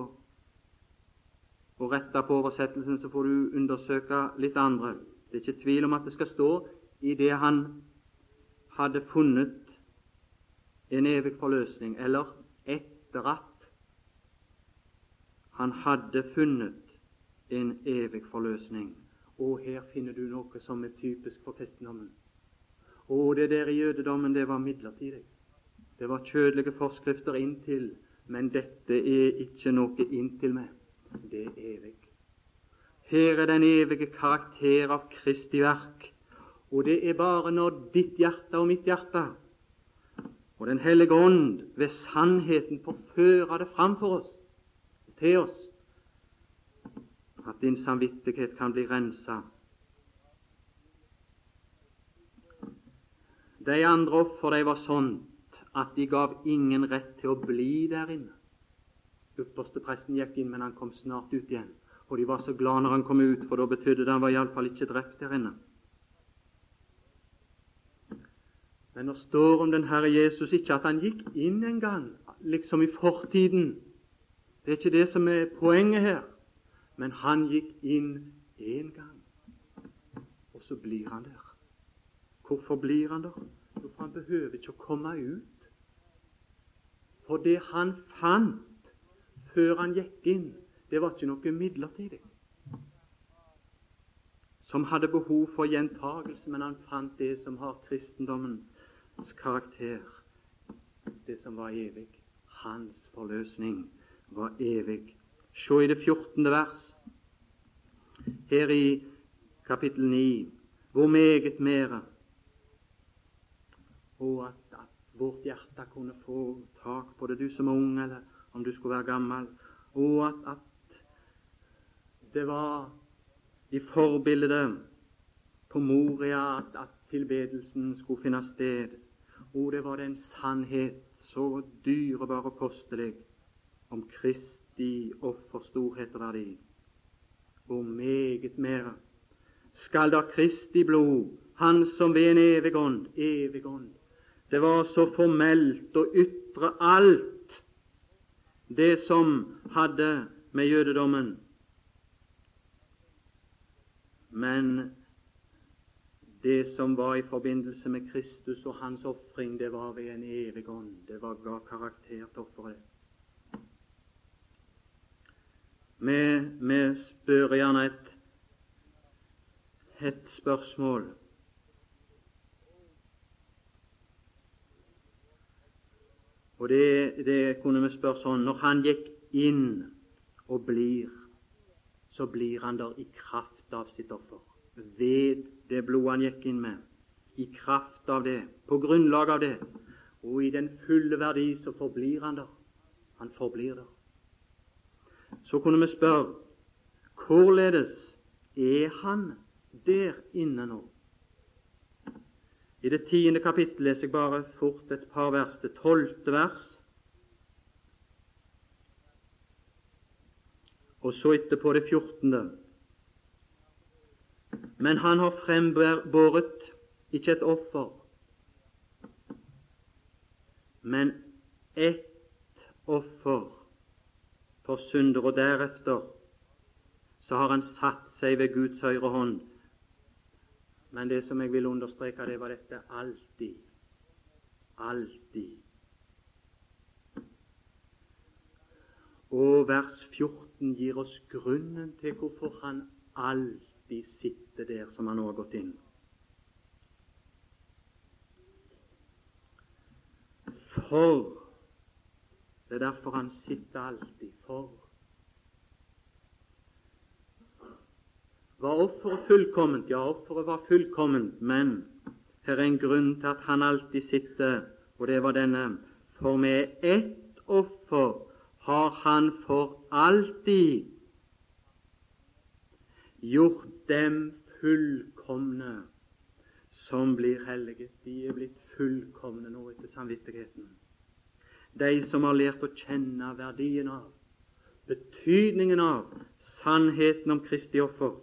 [1.80, 4.96] å rette på oversettelsen, så får du undersøke litt andre.
[5.30, 6.50] Det er ikke tvil om at det skal stå
[7.02, 7.62] i det han
[8.78, 9.72] hadde funnet
[10.92, 12.34] en evig forløsning, eller
[12.66, 13.68] etter at
[15.60, 16.98] han hadde funnet
[17.50, 18.92] en evig forløsning.
[19.38, 22.10] Og her finner du noe som er typisk for kristendommen.
[23.12, 25.24] Og det der i jødedommen, det var midlertidig.
[26.00, 27.92] Det var kjødelige forskrifter inntil,
[28.28, 30.70] men dette er ikke noe inntil meg.
[31.32, 31.94] Det er evig.
[33.12, 36.08] Her er den evige karakter av Kristi verk,
[36.72, 39.28] og det er bare når ditt hjerte og mitt hjerte
[40.62, 44.28] og Den hellige ånd ved sannheten forfører det framfor oss,
[45.18, 45.58] til oss,
[47.50, 49.40] at din samvittighet kan bli rensa.
[53.66, 58.10] De andre offer de var sånt at de gav ingen rett til å bli der
[58.12, 58.34] inne.
[59.40, 61.70] Ypperste presten gikk inn, men han kom snart ut igjen.
[62.10, 64.34] Og de var så glad når han kom ut, for da betydde det han var
[64.34, 65.54] iallfall ikke drept der inne.
[68.96, 72.10] Men det står om den Herre Jesus ikke at han gikk inn en gang,
[72.44, 73.78] liksom i fortiden.
[74.66, 76.22] Det er ikke det som er poenget her.
[77.00, 78.12] Men han gikk inn
[78.60, 79.16] én gang,
[80.54, 81.51] og så blir han der.
[82.52, 83.38] Hvorfor blir han der?
[83.84, 85.70] Jo, for han behøver ikke å komme ut.
[87.28, 88.92] For det han fant
[89.54, 90.50] før han gikk inn,
[90.92, 92.20] det var ikke noe midlertidig
[94.72, 98.62] som hadde behov for gjentagelse, men han fant det som har kristendommen
[99.18, 100.00] hans karakter,
[101.28, 102.08] det som var evig.
[102.64, 103.92] Hans forløsning
[104.32, 105.16] var evig.
[105.56, 106.52] Se i det 14.
[106.52, 106.86] vers,
[108.48, 109.04] her i
[109.68, 110.48] kapittel 9,
[110.92, 112.02] hvor meget mere
[114.22, 118.22] og at, at vårt hjerte kunne få tak på det, du som er ung, eller
[118.54, 119.48] om du skulle være gammel,
[119.94, 120.98] og at, at
[122.34, 122.92] det var
[123.72, 124.78] i forbildet
[125.70, 128.88] på Moria at, at tilbedelsen skulle finne sted.
[129.54, 133.14] Og det var den sannhet, så dyrebar og kostelig,
[133.90, 136.60] om Kristi offerstorhet og verdi.
[137.70, 138.94] Og meget mere
[139.74, 143.90] skal da Kristi blod, Han som ved en evig ånd, evig ånd
[144.52, 147.62] Det var så formelt å ytre alt
[148.68, 149.38] det som
[149.72, 150.10] hadde
[150.52, 151.38] med jødedommen
[154.32, 154.92] Men
[156.44, 160.70] det som var i forbindelse med Kristus og hans ofring, det var ved en evig
[160.70, 160.96] ånd.
[161.08, 162.80] Det var ga karakter til offeret.
[166.00, 168.14] Vi, vi spør gjerne et,
[170.02, 171.21] et spørsmål.
[176.62, 179.66] Og det, det kunne vi spørre sånn Når han gikk inn
[180.52, 181.10] og blir,
[182.14, 184.42] så blir han der i kraft av sitt offer
[184.76, 186.78] ved det blodet han gikk inn med,
[187.40, 189.56] i kraft av det, på grunnlag av det,
[190.24, 192.50] og i den fulle verdi, så forblir han der.
[193.22, 193.90] Han forblir der.
[195.44, 196.34] Så kunne vi spørre
[197.26, 197.94] hvorledes
[198.56, 199.32] er han
[199.86, 200.82] der inne nå?
[202.82, 205.54] I det tiende kapittel leser jeg bare fort et par vers.
[205.62, 206.64] Det tolvte vers.
[211.02, 212.42] Og så etterpå det fjortende.
[214.78, 216.72] Men han har frembåret
[217.12, 217.90] ikke et offer,
[220.82, 221.12] men
[221.76, 223.44] ett offer
[224.66, 226.02] for synder, og deretter
[227.28, 229.38] så har han satt seg ved Guds høyre hånd.
[230.92, 233.56] Men det som jeg vil understreke, det var dette alltid.
[234.78, 235.58] Alltid.
[239.32, 242.82] Og vers 14 gir oss grunnen til hvorfor han
[243.16, 245.72] alltid sitter der som han nå har gått inn.
[250.90, 251.38] For
[252.68, 254.32] Det er derfor han sitter alltid.
[254.46, 254.91] For
[258.62, 259.90] Var offeret fullkomment?
[259.90, 261.86] Ja, offeret var fullkomment, men
[262.46, 264.62] her er en grunn til at han alltid sitter,
[265.00, 265.78] og det var denne.
[266.20, 268.22] For med ett offer
[268.68, 270.86] har han for alltid
[273.22, 275.82] gjort dem fullkomne
[276.72, 277.90] som blir hellige.
[278.06, 280.70] De er blitt fullkomne nå etter samvittigheten.
[281.80, 284.10] De som har lært å kjenne verdien av,
[284.90, 286.12] betydningen av,
[286.62, 288.18] sannheten om Kristi offer.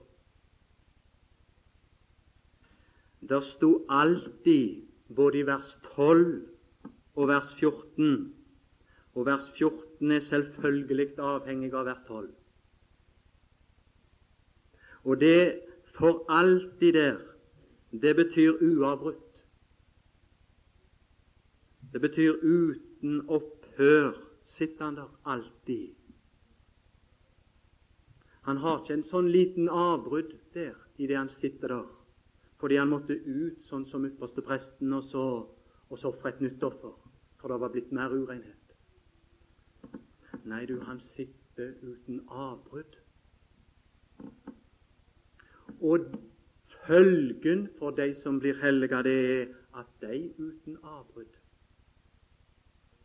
[3.21, 6.49] Der sto alltid, både i vers 12
[7.15, 8.35] og vers 14
[9.15, 12.29] Og vers 14 er selvfølgelig avhengig av vers 12.
[15.05, 15.63] Og det
[15.97, 17.17] for alltid der,
[17.91, 19.43] det betyr uavbrutt.
[21.93, 24.13] Det betyr uten opphør.
[24.45, 25.95] Sitter han der alltid?
[28.43, 31.98] Han har ikke en sånn liten avbrudd der i det han sitter der,
[32.59, 35.25] fordi han måtte ut sånn som ypperste presten og så,
[35.89, 36.95] og så ofre et nytt offer,
[37.39, 38.55] for det var blitt mer urenhet.
[40.49, 42.97] Nei, du, han sitter uten avbrudd.
[45.85, 46.09] Og
[46.87, 51.35] følgen for de som blir hellige, det er at de uten avbrudd,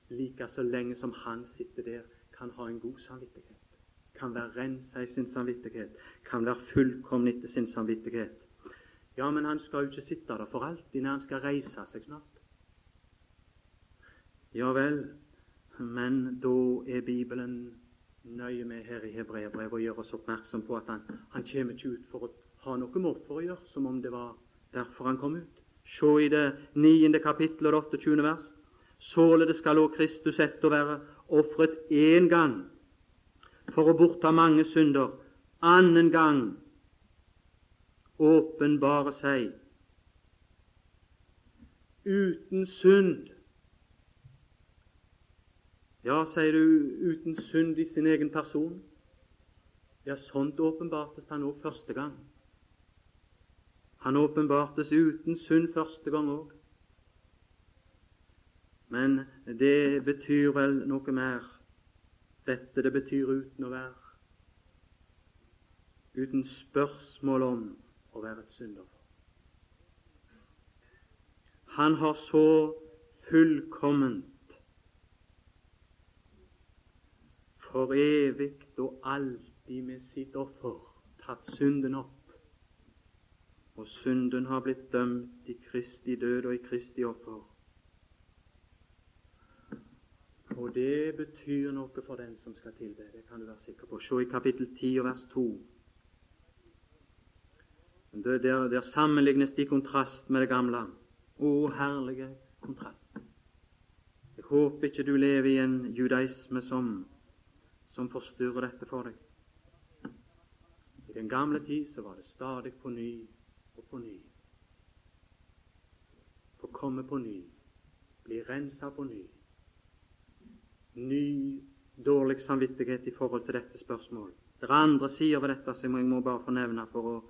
[0.10, 2.02] like så lenge som han sitter der,
[2.38, 3.78] kan ha en god samvittighet,
[4.20, 5.94] kan være rensa i sin samvittighet,
[6.30, 8.43] kan være fullkommen etter sin samvittighet.
[9.18, 12.06] Ja, men han skal jo ikke sitte der for alltid når han skal reise seg
[12.06, 12.40] snart.
[14.54, 15.04] Ja vel,
[15.80, 16.56] men da
[16.88, 17.74] er Bibelen
[18.24, 21.02] nøye med her i Hebreabrevet og gjør oss oppmerksom på at han,
[21.34, 22.32] han kommer ikke ut for å
[22.66, 24.36] ha noe mål for å gjøre, som om det var
[24.74, 25.64] derfor han kom ut.
[25.86, 26.46] Se i det
[26.80, 28.24] niende kapittel og det 28.
[28.24, 28.46] vers.
[29.04, 31.00] Således skal òg Kristus etter være
[31.36, 32.62] ofret én gang
[33.76, 35.12] for å bortta mange synder,
[35.60, 36.46] annen gang
[38.20, 39.52] åpenbare seg
[42.06, 43.30] uten synd.
[46.04, 46.66] Ja, sier du,
[47.14, 48.82] uten synd i sin egen person?
[50.06, 52.18] Ja, sånt åpenbartes han òg første gang.
[54.04, 56.52] Han åpenbartes uten synd første gang òg.
[58.92, 61.48] Men det betyr vel noe mer.
[62.46, 64.00] Dette det betyr uten å være
[66.14, 67.62] Uten spørsmål om
[68.14, 69.02] å være et syndoffer.
[71.78, 72.48] Han har så
[73.30, 74.58] fullkomment
[77.70, 80.78] for evig og alltid med sitt offer
[81.24, 82.24] tatt synden opp
[83.76, 87.42] og synden har blitt dømt i Kristi død og i Kristi offer.
[90.58, 93.08] Og det betyr noe for den som skal tilbe.
[93.14, 94.00] Det kan du være sikker på.
[94.00, 95.46] Se i kapittel 10 og vers 2.
[98.14, 100.84] Der, der, der sammenlignes de i kontrast med det gamle.
[101.42, 102.28] Å, herlige
[102.62, 103.18] kontrast.
[104.38, 106.92] Jeg håper ikke du lever i en judaisme som,
[107.90, 109.18] som forstyrrer dette for deg.
[111.10, 113.26] I den gamle tid så var det stadig på ny
[113.78, 114.20] og på ny.
[116.62, 117.40] Få komme på ny,
[118.30, 119.26] bli rensa på ny.
[121.02, 121.28] Ny
[121.98, 124.38] dårlig samvittighet i forhold til dette spørsmålet.
[124.62, 127.22] Det er andre sider ved dette som jeg må bare få nevne for å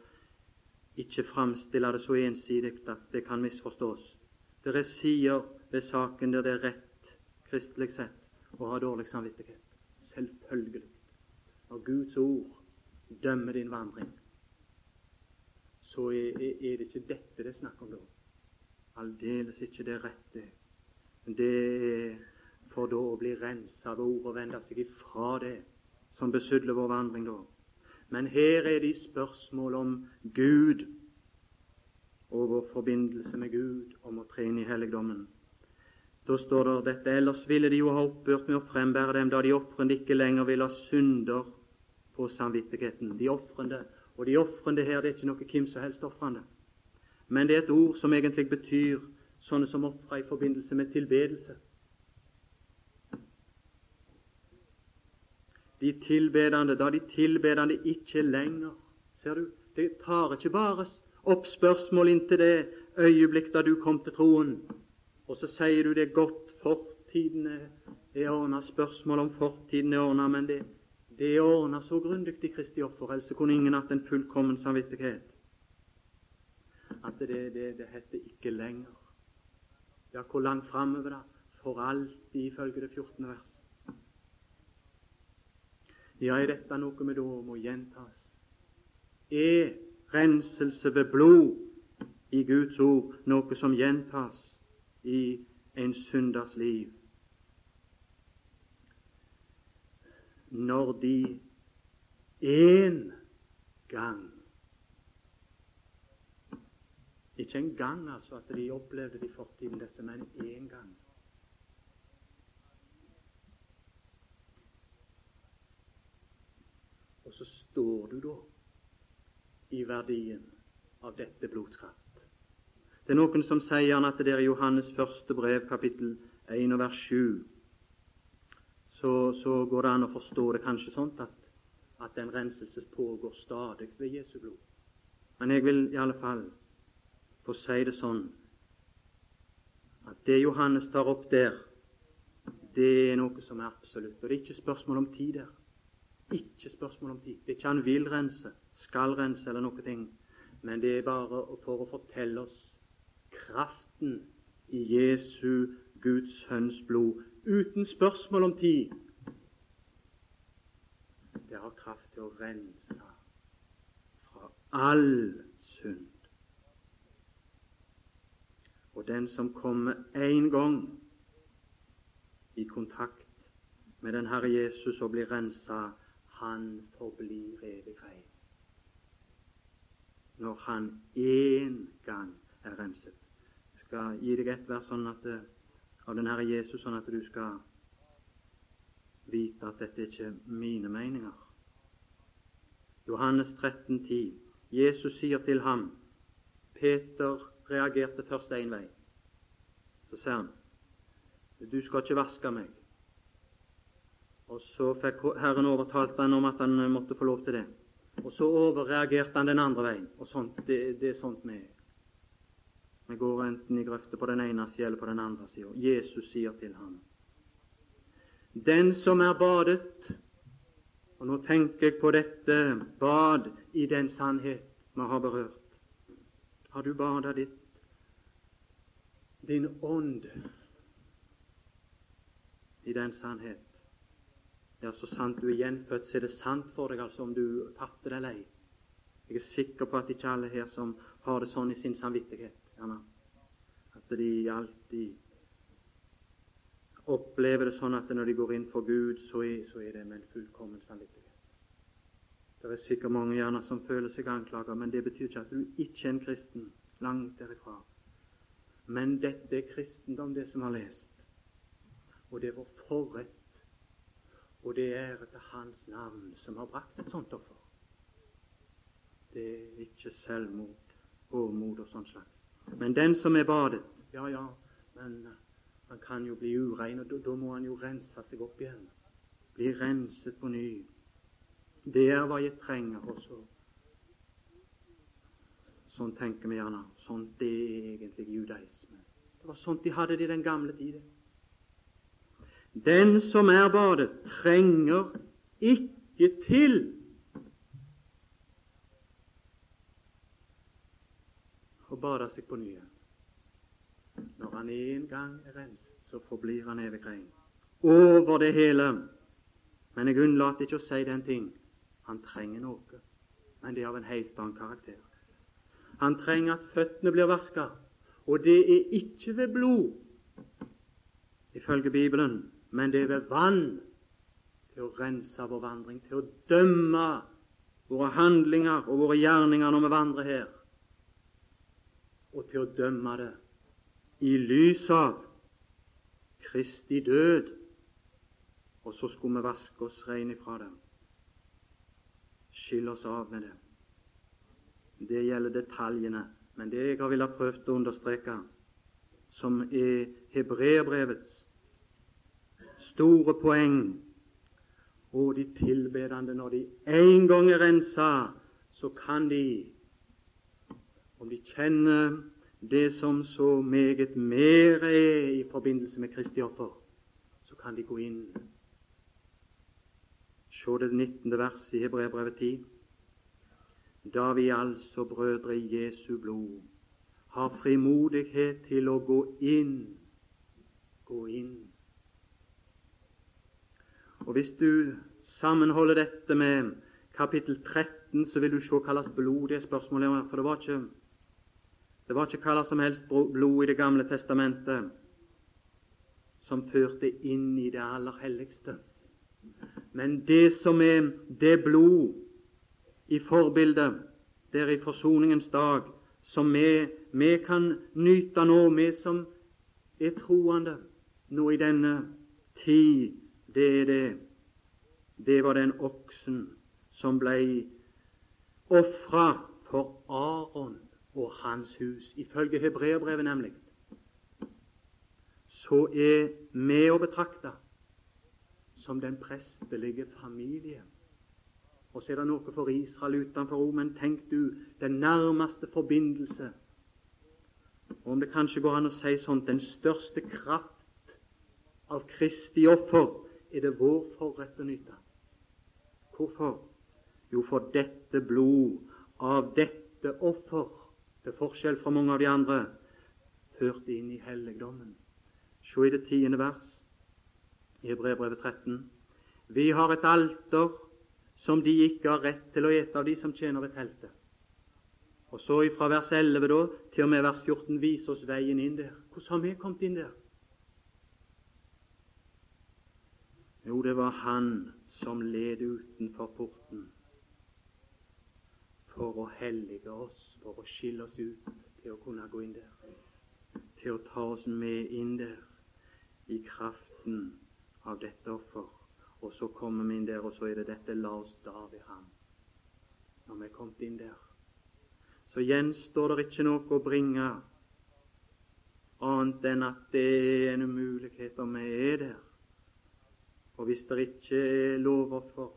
[0.98, 4.18] ikke framstille det så ensidig at det kan misforstås.
[4.64, 5.42] Det er
[5.72, 7.14] ved saken der det er rett,
[7.50, 8.20] kristelig sett,
[8.60, 9.62] å ha dårlig samvittighet.
[10.14, 10.82] Selvfølgelig.
[11.70, 12.60] Når Guds ord
[13.24, 14.12] dømmer din vandring,
[15.82, 18.00] så er, er, det ikke dette det er snakk om da.
[19.02, 20.44] Aldeles ikke det rette.
[21.26, 22.16] Det er
[22.74, 25.56] for da å bli rensa av ord og vende seg ifra det
[26.18, 27.38] som besudler vår vandring da.
[28.14, 29.94] Men her er det i spørsmål om
[30.36, 30.86] Gud
[32.30, 35.24] og vår forbindelse med Gud om å tre inn i helligdommen.
[36.28, 39.42] Da står det dette ellers ville de jo ha opphørt med å frembære dem da
[39.42, 41.42] de ofrende ikke lenger ville ha synder
[42.14, 43.18] på samvittigheten.
[43.18, 43.82] De ofrende
[44.16, 46.46] og de ofrende her det er ikke noe hvem som helst ofrende,
[47.34, 49.02] men det er et ord som egentlig betyr
[49.42, 51.58] sånne som ofra i forbindelse med tilbedelse.
[55.84, 58.72] De tilbedende, da de tilbedende ikke lenger
[59.24, 60.86] Ser du, det tar ikke bare
[61.32, 62.56] opp spørsmål inntil det
[63.00, 64.58] øyeblikk da du kom til troen,
[65.28, 70.28] og så sier du det er godt, fortiden er ordna, spørsmål om fortiden er ordna,
[70.28, 70.60] men det,
[71.20, 75.24] det er ordna så grundig i Kristi offer, ellers kunne ingen hatt en fullkommen samvittighet.
[77.04, 78.92] At det, det, det heter ikke lenger.
[80.14, 81.24] Ja, hvor langt framover, da?
[81.64, 83.26] For alltid, ifølge det 14.
[86.24, 86.28] vers.
[86.28, 88.16] Ja, er dette noe med da må gjentas?
[89.32, 89.74] Er
[90.14, 91.58] renselse ved blod
[92.32, 94.54] i Guds ord noe som gjentas
[95.04, 95.46] i
[95.76, 96.92] en synders liv?
[100.52, 101.40] Når de
[102.42, 103.12] én
[103.88, 104.30] gang
[107.38, 110.98] Ikke en gang altså at de opplevde det i fortiden, disse, men én gang.
[117.26, 118.36] Og så står du da
[119.74, 120.42] i verdien
[121.02, 122.20] av dette blodskraft.
[123.04, 126.14] Det er noen som sier at det er i Johannes første brev, kapittel
[126.54, 127.18] 1 og vers 7.
[129.00, 131.34] Så, så går det an å forstå det kanskje sånn at,
[132.06, 134.62] at den renselse pågår stadig ved Jesu blod.
[135.42, 136.46] Men jeg vil i alle fall
[137.44, 138.22] få si det sånn
[140.08, 141.58] at det Johannes tar opp der,
[142.78, 144.22] det er noe som er absolutt.
[144.22, 145.52] Og det er ikke spørsmål om tid der.
[146.34, 147.36] Ikke spørsmål om tid.
[147.46, 150.08] Det er ikke han vil rense, skal rense eller noe ting.
[150.62, 152.60] Men det er bare for å fortelle oss
[153.34, 154.22] kraften
[154.74, 155.68] i Jesu
[156.02, 158.92] Guds Sønns blod, uten spørsmål om tid.
[161.50, 162.98] Det har kraft til å rense
[164.32, 166.10] fra all synd.
[168.94, 170.78] Og den som kommer en gang
[172.56, 173.28] i kontakt
[174.02, 175.94] med den Herre Jesus og blir rensa,
[176.40, 178.24] han forblir evig rein.
[180.38, 183.14] Når han én gang er renset.
[183.74, 185.26] Jeg skal gi deg et vers sånn at,
[186.08, 187.60] av den Herre Jesus, sånn at du skal
[189.32, 191.38] vite at dette ikke er mine meninger.
[193.08, 194.34] Johannes 13, 10.
[194.74, 195.92] Jesus sier til ham
[196.74, 197.38] Peter
[197.70, 198.86] reagerte først én vei.
[200.10, 200.50] Så sier han,
[201.60, 202.83] 'Du skal ikke vaske meg.'
[204.48, 207.66] Og Så fikk Herren overtalt han om at han måtte få lov til det.
[208.24, 210.10] Og så overreagerte han den andre veien.
[210.20, 211.62] Og sånt, det, det er sånt vi
[213.08, 215.70] Vi går enten i grøfter på den ene sida eller på den andre sida.
[215.76, 217.02] Jesus sier til ham
[218.54, 220.14] Den som er badet
[221.20, 224.64] Og nå tenker jeg på dette bad i den sannhet
[224.96, 225.78] vi har berørt.
[226.70, 227.64] Har du bada ditt
[229.48, 230.26] din ånd
[232.84, 233.73] i den sannhet.
[234.84, 237.72] Ja, så sant du er gjenfødt, så er det sant for deg altså om du
[237.78, 238.38] tapte deg lei.
[239.30, 240.92] Jeg er sikker på at ikke alle her som
[241.24, 242.98] har det sånn i sin samvittighet, gjerne,
[243.96, 245.14] at de alltid
[247.16, 250.04] opplever det sånn at når de går inn for Gud, så er, så er det
[250.08, 251.32] med en fullkommen samvittighet.
[252.64, 255.64] Det er sikkert mange gjerne som føler seg anklaget, men det betyr ikke at du
[255.84, 256.70] ikke er en kristen.
[257.04, 257.74] Langt derifra.
[258.88, 261.10] Men dette er kristendom, det som har lest.
[262.32, 263.43] Og det er vår forrett,
[264.64, 267.60] og det er etter Hans navn som har brakt et sånt offer.
[269.34, 270.94] Det er ikke selvmord,
[271.32, 272.30] håmod og sånn slags.
[272.80, 273.82] Men den som er badet,
[274.14, 274.44] ja, ja,
[274.96, 275.18] men
[275.90, 278.86] han kan jo bli urein, og da, må han jo rense seg opp igjen.
[279.54, 280.68] Bli renset på ny.
[281.84, 283.42] Det er hva jeg trenger også.
[285.94, 286.86] Sånn tenker vi gjerne.
[287.04, 289.02] Sånt er egentlig judaisme.
[289.42, 291.04] Det var sånt de hadde det i den gamle tiden.
[292.74, 294.10] Den som er badet,
[294.42, 295.14] trenger
[295.62, 296.80] ikke til
[301.94, 302.82] å bade seg på nye.
[304.42, 307.28] Når han en gang er renset, så forblir han evig rein.
[307.84, 308.88] Over det hele.
[309.96, 311.52] Men jeg unnlater ikke å si den ting
[312.08, 313.02] han trenger noe,
[313.62, 314.98] men det er av en helt annen karakter.
[316.02, 317.70] Han trenger at føttene blir vasket,
[318.28, 319.94] og det er ikke ved blod,
[321.54, 322.42] ifølge Bibelen,
[322.74, 323.62] men det er ved vann
[324.74, 327.08] til å rense vår vandring, til å dømme
[327.92, 330.48] våre handlinger og våre gjerninger når vi vandrer her,
[332.34, 333.34] og til å dømme det
[334.26, 335.20] i lys av
[336.44, 337.52] Kristi død.
[338.84, 340.74] Og så skulle vi vaske oss rein ifra dem
[342.54, 343.54] skille oss av med det.
[345.10, 346.24] Det gjelder detaljene,
[346.56, 348.36] men det jeg har villet prøvd å understreke,
[349.34, 351.43] som er hebreerbrevets
[352.90, 354.04] store poeng,
[355.14, 358.34] Og de tilbedende, når de en gang er rensa,
[358.72, 359.66] så kan de,
[361.20, 362.18] om de kjenner
[362.72, 366.82] det som så meget mer er i forbindelse med Kristi offer,
[367.44, 368.26] så kan de gå inn.
[370.52, 371.38] Se det 19.
[371.38, 372.66] verset i Hebreabrevet 10.
[374.14, 376.62] Da vi altså, brødre i Jesu blod,
[377.28, 379.78] har frimodighet til å gå inn,
[381.06, 381.73] gå inn
[384.26, 384.94] og Hvis du
[385.24, 386.72] sammenholder dette med
[387.14, 390.30] kapittel 13, så vil du se hva slags blod det spørsmålet om.
[390.30, 390.82] For det var ikke
[392.08, 394.92] det var ikke hva som helst blod i Det gamle testamentet
[396.44, 398.76] som førte inn i det aller helligste.
[399.94, 402.14] Men det som er det blod
[403.08, 403.94] i forbildet
[404.54, 405.82] der i forsoningens dag,
[406.22, 409.26] som vi, vi kan nyte nå, vi som
[410.00, 410.78] er troende
[411.30, 411.94] nå i denne
[412.66, 413.23] tid
[413.56, 414.20] det er det.
[415.26, 416.50] Det var den oksen
[416.92, 417.66] som ble
[418.70, 419.28] ofra
[419.70, 420.80] for Aron
[421.14, 423.52] og hans hus, ifølge hebreerbrevet nemlig.
[425.48, 427.54] Så er vi å betrakte
[428.76, 430.82] som den prestelige familie.
[431.94, 436.50] Og så er det noe for Israel utenfor òg, men tenk du den nærmeste forbindelse.
[438.04, 441.14] Og Om det kanskje går an å si sånn den største kraft
[441.94, 443.23] av Kristi offer
[443.54, 444.96] er det vår forrett å nyte.
[446.18, 446.58] Hvorfor?
[447.34, 448.80] Jo, for dette blod
[449.24, 450.70] av dette offer,
[451.24, 452.58] til forskjell fra mange av de andre,
[453.60, 454.96] førte inn i helligdommen.
[455.70, 456.74] Se i det tiende vers
[457.84, 458.82] i Brevbrevet 13.
[459.56, 460.74] Vi har et alter
[461.40, 464.12] som de ikke har rett til å ete av, de som tjener et teltet.
[465.34, 466.60] Og så fra vers 11 da,
[466.94, 468.92] til og med vers 14 viser oss veien inn der.
[469.14, 470.12] Hvordan har vi kommet inn der?
[473.66, 476.90] Jo, det var han som led utenfor porten
[478.92, 481.48] for å hellige oss, for å skille oss ut
[481.82, 482.74] til å kunne gå inn der,
[483.80, 485.38] til å ta oss med inn der
[486.28, 487.22] i kraften
[487.88, 488.68] av dette offer.
[489.24, 491.82] Og så kommer vi inn der, og så er det dette 'la oss da ved
[491.88, 492.12] ham'.
[493.28, 494.20] Når vi er kommet inn der,
[495.32, 497.42] så gjenstår det ikke noe å bringe
[499.00, 502.33] annet enn at det er en umulighet om vi er der.
[503.58, 505.54] Og hvis det ikke er lover for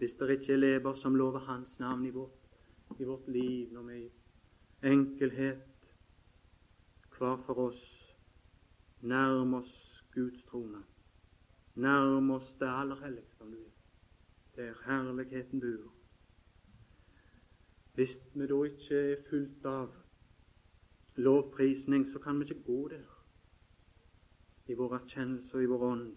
[0.00, 2.30] hvis det ikke er lever som lover Hans navn i vårt,
[2.98, 4.12] i vårt liv, når vi i
[4.82, 5.60] enkelhet
[7.18, 7.82] hver for oss
[9.00, 10.80] nærmer oss Guds trone,
[11.74, 13.72] nærmer oss det aller helligste, om du vil,
[14.56, 15.92] der herligheten bor.
[17.94, 19.92] Hvis vi da ikke er fullt av
[21.16, 23.04] lovprisning, så kan vi ikke gå der
[24.66, 26.16] i vår erkjennelse og i vår ånd.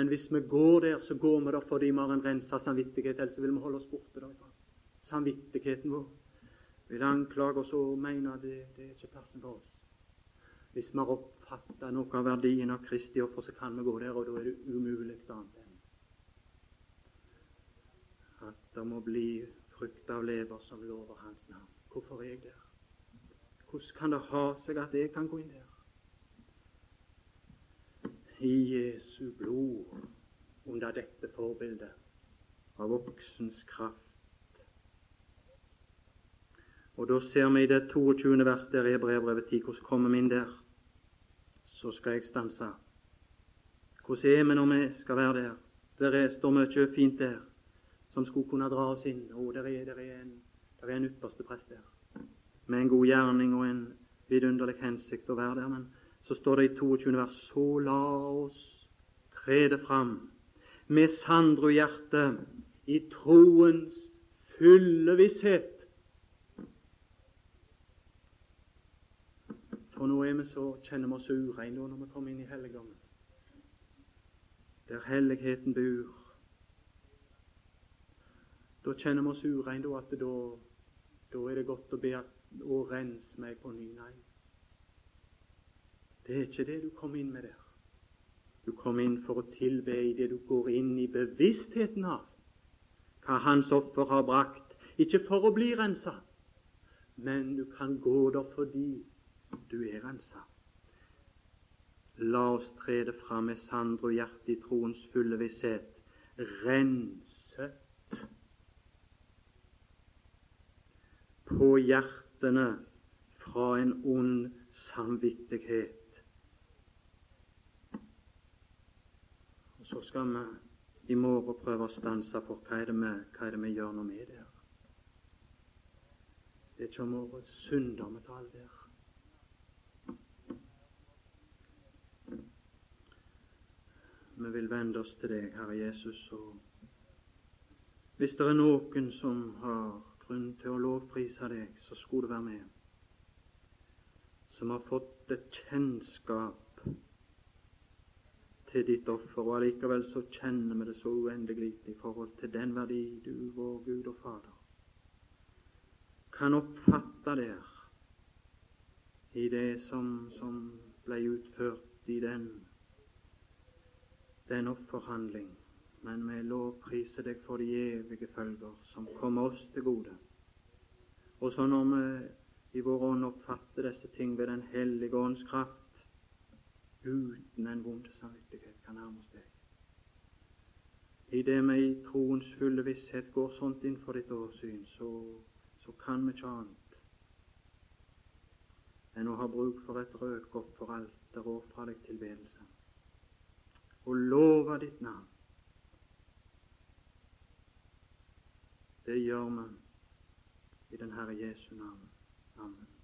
[0.00, 3.20] Men hvis vi går der, så går vi der fordi vi har en rensa samvittighet,
[3.20, 4.46] ellers vil vi holde oss borte derfra.
[5.02, 6.06] Samvittigheten vår
[6.88, 9.66] vil anklage oss og mene at det, det er ikke plassen for oss.
[10.72, 14.16] Hvis vi har oppfatta noe av verdien av Kristi offer, så kan vi gå der,
[14.16, 15.76] og da er det umulig annet enn
[18.48, 19.44] at det må bli
[19.76, 21.68] frukt av lever som lover Hans navn.
[21.92, 22.64] Hvorfor er jeg der?
[23.68, 25.79] Hvordan kan det ha seg at jeg kan gå inn der?
[28.40, 29.84] I Jesu blod
[30.64, 34.06] under dette forbildet av voksens kraft.
[36.96, 38.44] Og Da ser vi i det 22.
[38.44, 40.48] vers der i brevbrevet 10 hvordan kommer vi inn der.
[41.66, 42.68] Så skal jeg stanse.
[44.06, 45.54] Hvordan er vi når vi skal være der?
[45.98, 47.38] Der er, står mye fint der
[48.14, 49.32] som skulle kunne dra oss inn.
[49.32, 50.24] Og der er, der er
[50.80, 51.80] der er en ypperste prest der
[52.66, 53.80] med en god gjerning og en
[54.28, 55.68] vidunderlig hensikt å være der.
[55.68, 55.88] Men
[56.30, 57.16] så står det i 22.
[57.18, 58.02] vers Så la
[58.44, 58.88] oss
[59.34, 60.30] trede fram
[60.86, 62.38] med sandro hjerte
[62.86, 63.96] i troens
[64.58, 65.72] fulle visshet.
[69.96, 72.94] For nå er vi så, kjenner vi oss ureine når vi kommer inn i helligdommen,
[74.88, 76.14] der helligheten bor.
[78.86, 80.34] Da kjenner vi oss ureine, at da,
[81.34, 82.18] da er det godt å be
[82.62, 83.90] å rense meg på ny.
[83.98, 84.14] Nei.
[86.30, 87.56] Det er ikke det du kom inn med der.
[88.62, 92.28] Du kom inn for å tilbe i det du går inn i bevisstheten av
[93.26, 94.76] hva Hans offer har brakt.
[95.02, 96.14] Ikke for å bli rensa,
[97.26, 99.02] men du kan gå der fordi
[99.74, 100.44] du er rensa.
[102.22, 105.90] La oss trede fram med sandro hjerte i troens fulle visshet,
[106.62, 107.74] renset
[111.50, 112.68] på hjertene
[113.42, 114.52] fra en ond
[114.92, 115.99] samvittighet
[119.90, 123.56] så skal vi i morgen prøve å stanse for hva er det vi, hva er
[123.56, 124.44] det vi gjør noe med det?
[126.76, 128.76] Det er ikke om våre synder vi taler der.
[134.40, 136.54] Vi vil vende oss til deg, Herre Jesus, og
[138.22, 142.46] hvis det er noen som har grunn til å lovprise deg, så skulle det være
[142.46, 142.64] med,
[144.54, 146.69] som har fått et kjennskap
[148.72, 152.52] til ditt offer, og allikevel så kjenner vi det så uendelig lite i forhold til
[152.52, 154.56] den verdi du, vår Gud og Fader,
[156.32, 157.66] kan oppfatte der
[159.32, 160.60] i det som, som
[161.04, 162.46] ble utført i den,
[164.48, 165.50] den offerhandling.
[166.02, 170.14] Men vi lovpriser deg for de evige følger som kommer oss til gode.
[171.40, 172.04] Og så når vi
[172.78, 175.79] i vår ånd oppfatter disse ting ved Den hellige ånds kraft,
[177.04, 179.46] uten en vond samvittighet kan nærme oss deg.
[181.32, 185.08] I det vi i troens fulle visshet går sånt inn for ditt åsyn, så,
[185.84, 186.76] så kan vi ikke annet
[189.18, 192.66] enn å ha bruk for et røkofferalter og fra deg tilbedelse,
[194.06, 195.26] og love ditt navn.
[199.06, 199.66] Det gjør vi
[200.94, 202.08] i den Herre Jesu navn.
[202.56, 202.99] Amen.